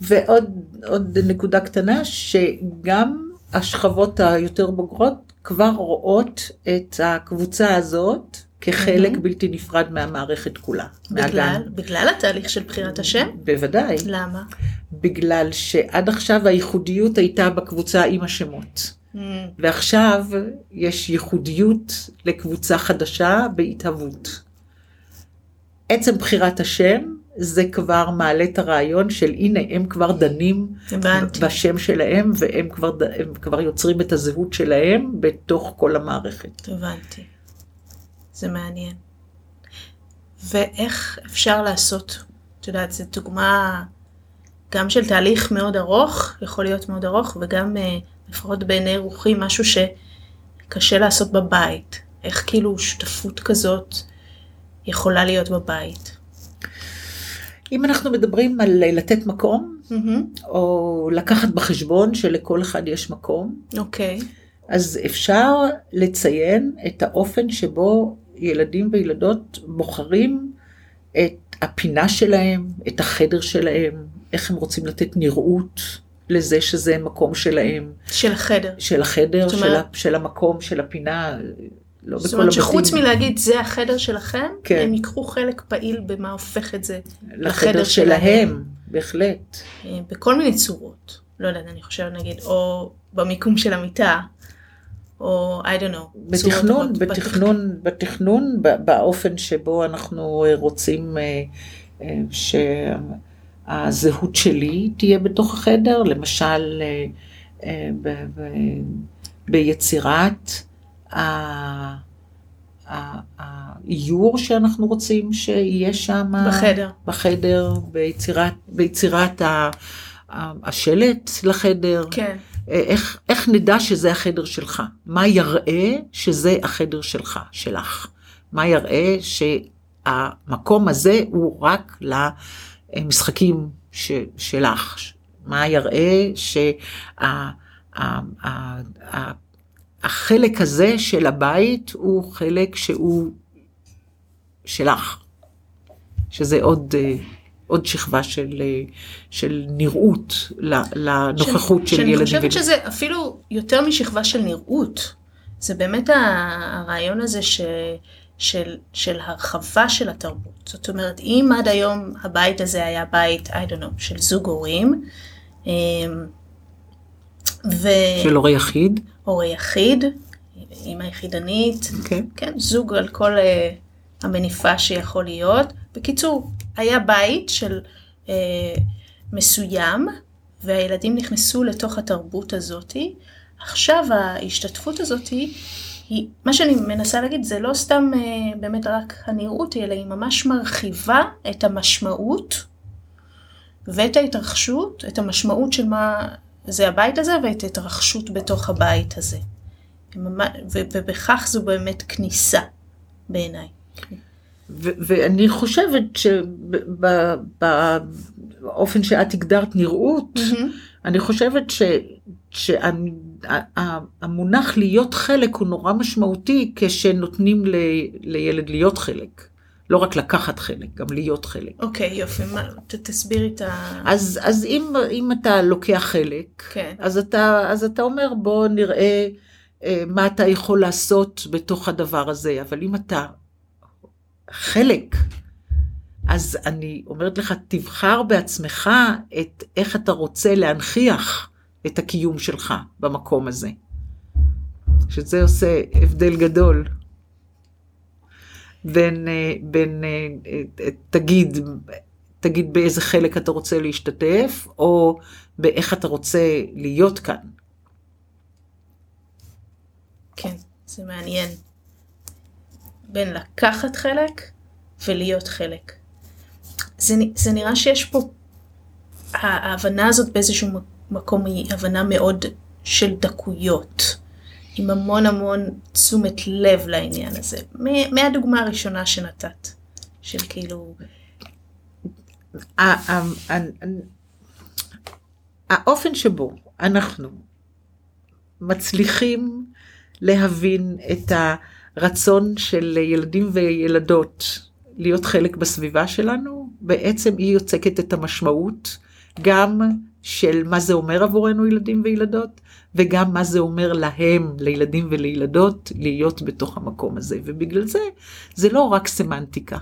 ועוד 0.00 1.18
נקודה 1.24 1.60
קטנה, 1.60 2.04
שגם 2.04 3.30
השכבות 3.52 4.20
היותר 4.20 4.70
בוגרות 4.70 5.32
כבר 5.44 5.70
רואות 5.76 6.50
את 6.68 7.00
הקבוצה 7.04 7.74
הזאת 7.74 8.36
כחלק 8.60 9.12
mm-hmm. 9.12 9.20
בלתי 9.20 9.48
נפרד 9.48 9.86
מהמערכת 9.90 10.58
כולה. 10.58 10.86
בגלל? 11.10 11.52
מהגן. 11.52 11.62
בגלל 11.74 12.06
התהליך 12.16 12.50
של 12.50 12.62
בחירת 12.62 12.98
השם? 12.98 13.28
בוודאי. 13.44 13.96
למה? 14.06 14.42
בגלל 14.92 15.48
שעד 15.52 16.08
עכשיו 16.08 16.48
הייחודיות 16.48 17.18
הייתה 17.18 17.50
בקבוצה 17.50 18.04
עם 18.04 18.22
השמות. 18.22 18.92
Mm. 19.14 19.18
ועכשיו 19.58 20.26
יש 20.72 21.10
ייחודיות 21.10 22.10
לקבוצה 22.26 22.78
חדשה 22.78 23.46
בהתהוות. 23.56 24.42
עצם 25.88 26.18
בחירת 26.18 26.60
השם 26.60 27.00
זה 27.36 27.64
כבר 27.72 28.10
מעלה 28.10 28.44
את 28.44 28.58
הרעיון 28.58 29.10
של 29.10 29.30
הנה 29.30 29.60
הם 29.70 29.86
כבר 29.86 30.12
דנים 30.12 30.68
הבנתי. 30.92 31.40
בשם 31.40 31.78
שלהם 31.78 32.30
והם 32.34 32.68
כבר, 32.68 32.92
כבר 33.42 33.60
יוצרים 33.60 34.00
את 34.00 34.12
הזהות 34.12 34.52
שלהם 34.52 35.20
בתוך 35.20 35.74
כל 35.76 35.96
המערכת. 35.96 36.68
הבנתי. 36.68 37.22
זה 38.40 38.48
מעניין. 38.48 38.94
ואיך 40.44 41.18
אפשר 41.26 41.62
לעשות, 41.62 42.18
את 42.60 42.68
יודעת, 42.68 42.92
זו 42.92 43.04
דוגמה 43.12 43.82
גם 44.70 44.90
של 44.90 45.08
תהליך 45.08 45.52
מאוד 45.52 45.76
ארוך, 45.76 46.36
יכול 46.42 46.64
להיות 46.64 46.88
מאוד 46.88 47.04
ארוך, 47.04 47.36
וגם 47.40 47.76
אה, 47.76 47.98
לפחות 48.28 48.64
בעיני 48.64 48.96
רוחי 48.96 49.34
משהו 49.38 49.64
שקשה 49.64 50.98
לעשות 50.98 51.32
בבית. 51.32 52.00
איך 52.24 52.44
כאילו 52.46 52.78
שותפות 52.78 53.40
כזאת 53.40 53.94
יכולה 54.86 55.24
להיות 55.24 55.48
בבית. 55.48 56.16
אם 57.72 57.84
אנחנו 57.84 58.10
מדברים 58.10 58.60
על 58.60 58.84
לתת 58.92 59.26
מקום, 59.26 59.78
mm-hmm. 59.84 60.44
או 60.44 61.08
לקחת 61.12 61.48
בחשבון 61.48 62.14
שלכל 62.14 62.62
אחד 62.62 62.88
יש 62.88 63.10
מקום, 63.10 63.60
אוקיי. 63.78 64.18
Okay. 64.20 64.24
אז 64.68 64.98
אפשר 65.06 65.54
לציין 65.92 66.72
את 66.86 67.02
האופן 67.02 67.50
שבו 67.50 68.16
ילדים 68.40 68.88
וילדות 68.92 69.58
בוחרים 69.66 70.52
את 71.12 71.56
הפינה 71.62 72.08
שלהם, 72.08 72.66
את 72.88 73.00
החדר 73.00 73.40
שלהם, 73.40 74.06
איך 74.32 74.50
הם 74.50 74.56
רוצים 74.56 74.86
לתת 74.86 75.16
נראות 75.16 75.80
לזה 76.28 76.60
שזה 76.60 76.98
מקום 76.98 77.34
שלהם. 77.34 77.92
של 78.06 78.32
החדר. 78.32 78.74
של 78.78 79.02
החדר, 79.02 79.48
של, 79.48 79.76
ה, 79.76 79.82
של 79.92 80.14
המקום, 80.14 80.60
של 80.60 80.80
הפינה. 80.80 81.38
לא 82.02 82.18
זאת 82.18 82.34
אומרת 82.34 82.52
שחוץ 82.52 82.92
מלהגיד 82.92 83.38
זה 83.38 83.60
החדר 83.60 83.96
שלכם, 83.96 84.46
כן. 84.64 84.82
הם 84.82 84.94
ייקחו 84.94 85.24
חלק 85.24 85.62
פעיל 85.68 86.00
במה 86.06 86.30
הופך 86.30 86.74
את 86.74 86.84
זה 86.84 87.00
לחדר 87.36 87.84
שלהם. 87.84 88.18
שלהם. 88.18 88.64
בהחלט. 88.86 89.56
אה, 89.84 89.98
בכל 90.10 90.38
מיני 90.38 90.54
צורות. 90.54 91.20
לא 91.40 91.48
יודעת, 91.48 91.64
אני 91.68 91.82
חושבת 91.82 92.12
נגיד, 92.12 92.40
או 92.44 92.90
במיקום 93.12 93.56
של 93.56 93.72
המיטה, 93.72 94.20
או 95.20 95.62
I 95.64 95.80
don't 95.80 95.94
know. 95.94 96.18
בתכנון, 96.30 96.92
בתכנון, 96.92 97.76
בתכנון, 97.82 98.62
באופן 98.84 99.38
שבו 99.38 99.84
אנחנו 99.84 100.44
אה, 100.44 100.54
רוצים 100.54 101.18
אה, 101.18 102.12
שהזהות 103.66 104.36
שלי 104.36 104.90
תהיה 104.96 105.18
בתוך 105.18 105.54
החדר, 105.54 106.02
למשל 106.02 106.82
ביצירת 109.48 110.50
האיור 113.88 114.38
שאנחנו 114.38 114.86
רוצים 114.86 115.32
שיהיה 115.32 115.92
שם. 115.92 116.32
בחדר. 116.46 116.90
בחדר, 117.06 117.74
ביצירת, 117.92 118.54
ביצירת 118.68 119.42
השלט 120.30 121.30
לחדר. 121.42 122.04
כן. 122.10 122.36
איך, 122.68 123.20
איך 123.28 123.48
נדע 123.48 123.80
שזה 123.80 124.10
החדר 124.10 124.44
שלך? 124.44 124.82
מה 125.06 125.26
יראה 125.26 125.96
שזה 126.12 126.56
החדר 126.62 127.00
שלך, 127.00 127.40
שלך? 127.52 128.06
מה 128.52 128.66
יראה 128.66 129.16
שהמקום 129.20 130.88
הזה 130.88 131.20
הוא 131.30 131.60
רק 131.60 131.98
למשחקים 132.96 133.68
ש, 133.92 134.12
שלך? 134.36 134.96
מה 135.46 135.68
יראה 135.68 136.30
שה... 136.34 136.70
החלק 140.02 140.60
הזה 140.60 140.98
של 140.98 141.26
הבית 141.26 141.92
הוא 141.94 142.32
חלק 142.32 142.76
שהוא 142.76 143.32
שלך, 144.64 145.22
שזה 146.30 146.62
עוד, 146.62 146.94
אה, 146.98 147.14
עוד 147.70 147.86
שכבה 147.86 148.22
של, 148.22 148.60
אה, 148.60 148.82
של 149.30 149.64
נראות 149.68 150.52
לנוכחות 150.94 151.86
של, 151.86 151.96
של 151.96 152.08
ילדים. 152.08 152.26
שאני 152.26 152.48
חושבת 152.48 152.62
שזה 152.62 152.76
אפילו 152.88 153.36
יותר 153.50 153.80
משכבה 153.80 154.24
של 154.24 154.40
נראות. 154.40 155.14
זה 155.60 155.74
באמת 155.74 156.10
הרעיון 156.14 157.20
הזה 157.20 157.42
ש, 157.42 157.60
של, 158.38 158.76
של 158.92 159.20
הרחבה 159.20 159.88
של 159.88 160.08
התרבות. 160.08 160.52
זאת 160.66 160.88
אומרת, 160.88 161.20
אם 161.20 161.50
עד 161.58 161.68
היום 161.68 162.12
הבית 162.22 162.60
הזה 162.60 162.86
היה 162.86 163.04
בית, 163.04 163.48
I 163.48 163.52
don't 163.68 163.80
know, 163.80 163.94
של 163.98 164.18
זוג 164.18 164.46
הורים, 164.46 165.04
אמ, 165.66 165.72
ו... 167.72 167.88
של 168.22 168.36
הורה 168.36 168.50
יחיד? 168.50 169.00
הורה 169.24 169.46
יחיד, 169.46 170.04
אימא 170.70 171.04
יחידנית, 171.04 171.82
okay. 171.82 172.08
כן. 172.08 172.24
כן, 172.36 172.52
זוג 172.56 172.94
על 172.94 173.08
כל 173.08 173.36
uh, 173.36 174.24
המניפה 174.26 174.78
שיכול 174.78 175.24
להיות. 175.24 175.72
בקיצור, 175.94 176.50
היה 176.80 176.98
בית 176.98 177.48
של 177.48 177.80
uh, 178.26 178.30
מסוים, 179.32 180.06
והילדים 180.64 181.14
נכנסו 181.14 181.64
לתוך 181.64 181.98
התרבות 181.98 182.52
הזאתי. 182.52 183.14
עכשיו 183.60 184.04
ההשתתפות 184.10 185.00
הזאתי 185.00 185.54
היא, 186.08 186.28
מה 186.44 186.52
שאני 186.52 186.74
מנסה 186.74 187.20
להגיד 187.20 187.44
זה 187.44 187.58
לא 187.58 187.74
סתם 187.74 188.10
אה, 188.14 188.58
באמת 188.60 188.86
רק 188.86 189.14
הנראות, 189.26 189.76
אלא 189.76 189.94
היא 189.94 190.06
ממש 190.06 190.46
מרחיבה 190.46 191.22
את 191.50 191.64
המשמעות 191.64 192.64
ואת 193.86 194.16
ההתרחשות, 194.16 195.04
את 195.08 195.18
המשמעות 195.18 195.72
של 195.72 195.88
מה 195.88 196.28
זה 196.64 196.88
הבית 196.88 197.18
הזה 197.18 197.32
ואת 197.42 197.62
ההתרחשות 197.62 198.30
בתוך 198.30 198.68
הבית 198.68 199.18
הזה. 199.18 199.38
ובכך 200.72 201.44
זו 201.48 201.62
באמת 201.62 202.02
כניסה 202.08 202.60
בעיניי. 203.28 203.68
ואני 204.78 205.48
חושבת 205.48 206.02
שבאופן 208.60 209.02
שאת 209.02 209.34
הגדרת 209.34 209.76
נראות, 209.76 210.30
mm-hmm. 210.36 210.64
אני 211.04 211.18
חושבת 211.18 211.72
שהמונח 214.20 214.76
להיות 214.76 215.14
חלק 215.14 215.56
הוא 215.56 215.68
נורא 215.68 215.92
משמעותי 215.92 216.72
כשנותנים 216.76 217.66
ל, 217.66 217.74
לילד 218.20 218.70
להיות 218.70 218.98
חלק. 218.98 219.50
לא 219.90 219.98
רק 219.98 220.16
לקחת 220.16 220.58
חלק, 220.58 220.94
גם 220.94 221.06
להיות 221.10 221.46
חלק. 221.46 221.72
אוקיי, 221.82 222.10
okay, 222.10 222.14
יופי, 222.14 222.42
מה, 222.54 222.62
ת, 222.86 222.94
תסביר 222.94 223.46
את 223.46 223.60
ה... 223.60 224.02
אז, 224.04 224.40
אז 224.42 224.64
אם, 224.64 224.92
אם 225.10 225.32
אתה 225.32 225.62
לוקח 225.62 225.98
חלק, 225.98 226.62
okay. 226.62 226.74
כן. 226.74 226.94
אז, 226.98 227.18
אתה, 227.18 227.70
אז 227.70 227.84
אתה 227.84 228.02
אומר 228.02 228.34
בוא 228.34 228.68
נראה 228.68 229.28
אה, 229.84 230.02
מה 230.06 230.26
אתה 230.26 230.46
יכול 230.46 230.80
לעשות 230.80 231.46
בתוך 231.50 231.88
הדבר 231.88 232.30
הזה, 232.30 232.62
אבל 232.62 232.82
אם 232.82 232.94
אתה 232.94 233.26
חלק, 234.50 235.16
אז 236.28 236.58
אני 236.66 237.02
אומרת 237.06 237.38
לך, 237.38 237.54
תבחר 237.68 238.22
בעצמך 238.22 238.90
את 239.40 239.64
איך 239.76 239.96
אתה 239.96 240.12
רוצה 240.12 240.54
להנכיח 240.54 241.50
את 241.86 241.98
הקיום 241.98 242.38
שלך 242.38 242.74
במקום 243.00 243.48
הזה. 243.48 243.70
שזה 245.08 245.42
עושה 245.42 245.82
הבדל 245.94 246.36
גדול. 246.36 246.88
בין, 248.84 249.28
אה, 249.28 249.54
בין 249.62 250.04
אה, 250.04 250.28
אה, 250.80 250.88
תגיד, 251.10 251.58
תגיד 252.40 252.72
באיזה 252.72 253.00
חלק 253.00 253.36
אתה 253.36 253.50
רוצה 253.50 253.80
להשתתף, 253.80 254.66
או 254.78 255.18
באיך 255.58 255.92
אתה 255.92 256.08
רוצה 256.08 256.62
להיות 256.74 257.18
כאן. 257.18 257.36
כן, 260.36 260.56
זה 260.86 261.04
מעניין. 261.04 261.50
בין 263.12 263.34
לקחת 263.34 263.96
חלק 263.96 264.50
ולהיות 265.06 265.48
חלק. 265.48 265.92
זה, 266.98 267.14
זה 267.34 267.52
נראה 267.52 267.76
שיש 267.76 268.04
פה, 268.04 268.30
ההבנה 269.32 270.06
הזאת 270.06 270.32
באיזשהו 270.32 270.68
מקום 271.10 271.46
היא 271.46 271.72
הבנה 271.72 272.04
מאוד 272.04 272.44
של 272.84 273.14
דקויות. 273.14 274.16
עם 274.76 274.90
המון 274.90 275.26
המון 275.26 275.60
תשומת 275.92 276.46
לב 276.46 276.88
לעניין 276.88 277.36
הזה. 277.36 277.56
מהדוגמה 278.12 278.60
הראשונה 278.60 279.06
שנתת, 279.06 279.68
של 280.22 280.38
כאילו... 280.48 280.94
האופן 285.70 286.14
שבו 286.14 286.52
אנחנו 286.80 287.28
מצליחים 288.60 289.66
להבין 290.20 290.98
את 291.12 291.32
הרצון 292.00 292.56
של 292.56 292.96
ילדים 292.96 293.48
וילדות 293.52 294.58
להיות 294.96 295.24
חלק 295.24 295.56
בסביבה 295.56 296.06
שלנו, 296.06 296.70
בעצם 296.80 297.34
היא 297.38 297.52
יוצקת 297.52 298.00
את 298.00 298.12
המשמעות 298.12 298.98
גם 299.42 299.80
של 300.22 300.62
מה 300.64 300.80
זה 300.80 300.92
אומר 300.92 301.22
עבורנו 301.22 301.66
ילדים 301.66 302.00
וילדות, 302.04 302.60
וגם 302.94 303.32
מה 303.32 303.44
זה 303.44 303.58
אומר 303.58 303.92
להם, 303.92 304.56
לילדים 304.58 305.08
ולילדות, 305.10 305.92
להיות 305.94 306.42
בתוך 306.42 306.76
המקום 306.76 307.16
הזה. 307.16 307.40
ובגלל 307.44 307.86
זה, 307.86 307.98
זה 308.54 308.68
לא 308.68 308.82
רק 308.82 309.08
סמנטיקה. 309.08 309.78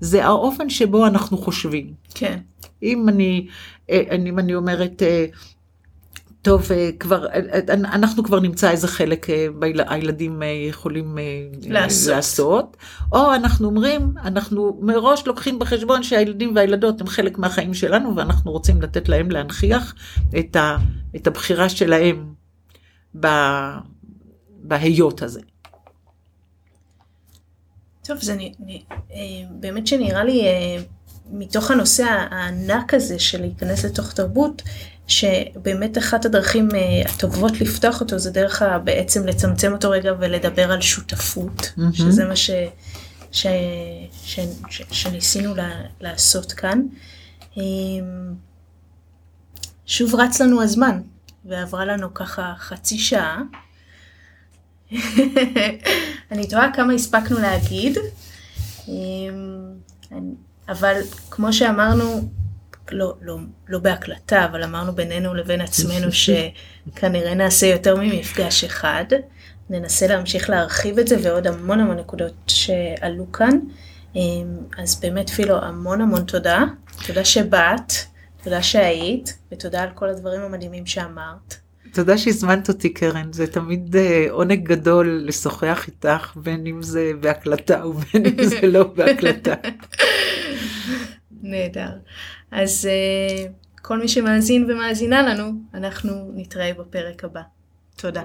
זה 0.00 0.24
האופן 0.24 0.70
שבו 0.70 1.06
אנחנו 1.06 1.38
חושבים. 1.38 1.92
כן. 2.14 2.38
אם 2.82 3.08
אני, 3.08 3.46
אה, 3.90 4.02
אם 4.26 4.38
אני 4.38 4.54
אומרת, 4.54 5.02
אה, 5.02 5.26
טוב, 6.42 6.72
אה, 6.72 6.90
כבר, 7.00 7.26
אנחנו 7.72 8.24
כבר 8.24 8.40
נמצא 8.40 8.70
איזה 8.70 8.88
חלק 8.88 9.26
הילדים 9.88 10.42
יכולים 10.68 11.18
לעשות. 11.62 12.08
לעשות, 12.14 12.76
או 13.12 13.34
אנחנו 13.34 13.66
אומרים, 13.66 14.12
אנחנו 14.22 14.78
מראש 14.82 15.26
לוקחים 15.26 15.58
בחשבון 15.58 16.02
שהילדים 16.02 16.56
והילדות 16.56 17.00
הם 17.00 17.06
חלק 17.06 17.38
מהחיים 17.38 17.74
שלנו, 17.74 18.16
ואנחנו 18.16 18.52
רוצים 18.52 18.82
לתת 18.82 19.08
להם 19.08 19.30
להנכיח 19.30 19.94
את, 20.38 20.56
ה, 20.56 20.76
את 21.16 21.26
הבחירה 21.26 21.68
שלהם 21.68 22.34
בהיות 24.62 25.22
הזה. 25.22 25.40
טוב, 28.04 28.18
זה 28.20 28.36
באמת 29.50 29.86
שנראה 29.86 30.24
לי 30.24 30.42
מתוך 31.30 31.70
הנושא 31.70 32.04
הענק 32.04 32.94
הזה 32.94 33.18
של 33.18 33.40
להיכנס 33.40 33.84
לתוך 33.84 34.12
תרבות, 34.12 34.62
שבאמת 35.08 35.98
אחת 35.98 36.24
הדרכים 36.24 36.68
uh, 36.70 37.08
הטובות 37.08 37.60
לפתוח 37.60 38.00
אותו 38.00 38.18
זה 38.18 38.30
דרך 38.30 38.62
בעצם 38.84 39.26
לצמצם 39.26 39.72
אותו 39.72 39.90
רגע 39.90 40.12
ולדבר 40.18 40.72
על 40.72 40.80
שותפות, 40.80 41.60
mm-hmm. 41.60 41.96
שזה 41.96 42.24
מה 42.24 42.36
ש, 42.36 42.50
ש, 43.32 43.46
ש, 44.24 44.40
ש, 44.70 44.82
שניסינו 44.90 45.54
לה, 45.54 45.70
לעשות 46.00 46.52
כאן. 46.52 46.82
Um, 47.54 47.58
שוב 49.86 50.14
רץ 50.14 50.40
לנו 50.40 50.62
הזמן, 50.62 51.00
ועברה 51.44 51.84
לנו 51.84 52.14
ככה 52.14 52.54
חצי 52.58 52.98
שעה. 52.98 53.42
אני 56.32 56.48
תוהה 56.50 56.72
כמה 56.72 56.92
הספקנו 56.92 57.38
להגיד, 57.38 57.98
um, 58.86 58.90
אבל 60.68 61.00
כמו 61.30 61.52
שאמרנו, 61.52 62.28
לא, 62.92 63.14
לא, 63.22 63.36
לא 63.68 63.78
בהקלטה, 63.78 64.44
אבל 64.44 64.64
אמרנו 64.64 64.92
בינינו 64.92 65.34
לבין 65.34 65.60
עצמנו 65.60 66.08
שכנראה 66.12 67.34
נעשה 67.34 67.66
יותר 67.66 67.96
ממפגש 67.96 68.64
אחד. 68.64 69.04
ננסה 69.70 70.06
להמשיך 70.06 70.50
להרחיב 70.50 70.98
את 70.98 71.08
זה 71.08 71.16
ועוד 71.22 71.46
המון 71.46 71.80
המון 71.80 71.96
נקודות 71.96 72.34
שעלו 72.46 73.32
כאן. 73.32 73.58
אמ, 74.14 74.56
אז 74.78 75.00
באמת 75.00 75.30
פילו 75.30 75.64
המון 75.64 76.00
המון 76.00 76.24
תודה. 76.24 76.64
תודה 77.06 77.24
שבאת, 77.24 77.92
תודה 78.42 78.62
שהיית, 78.62 79.38
ותודה 79.52 79.82
על 79.82 79.88
כל 79.94 80.08
הדברים 80.08 80.40
המדהימים 80.40 80.86
שאמרת. 80.86 81.56
תודה 81.92 82.18
שהזמנת 82.18 82.68
אותי 82.68 82.94
קרן, 82.94 83.32
זה 83.32 83.46
תמיד 83.46 83.96
אה, 83.96 84.26
עונג 84.30 84.68
גדול 84.68 85.22
לשוחח 85.24 85.86
איתך, 85.86 86.36
בין 86.36 86.66
אם 86.66 86.82
זה 86.82 87.12
בהקלטה 87.20 87.86
ובין 87.86 88.26
אם 88.26 88.44
זה 88.44 88.60
לא 88.66 88.84
בהקלטה. 88.84 89.54
נהדר. 91.42 91.90
אז 92.50 92.88
uh, 92.88 93.82
כל 93.82 93.98
מי 93.98 94.08
שמאזין 94.08 94.70
ומאזינה 94.70 95.22
לנו, 95.22 95.52
אנחנו 95.74 96.30
נתראה 96.34 96.72
בפרק 96.74 97.24
הבא. 97.24 97.42
תודה. 97.96 98.22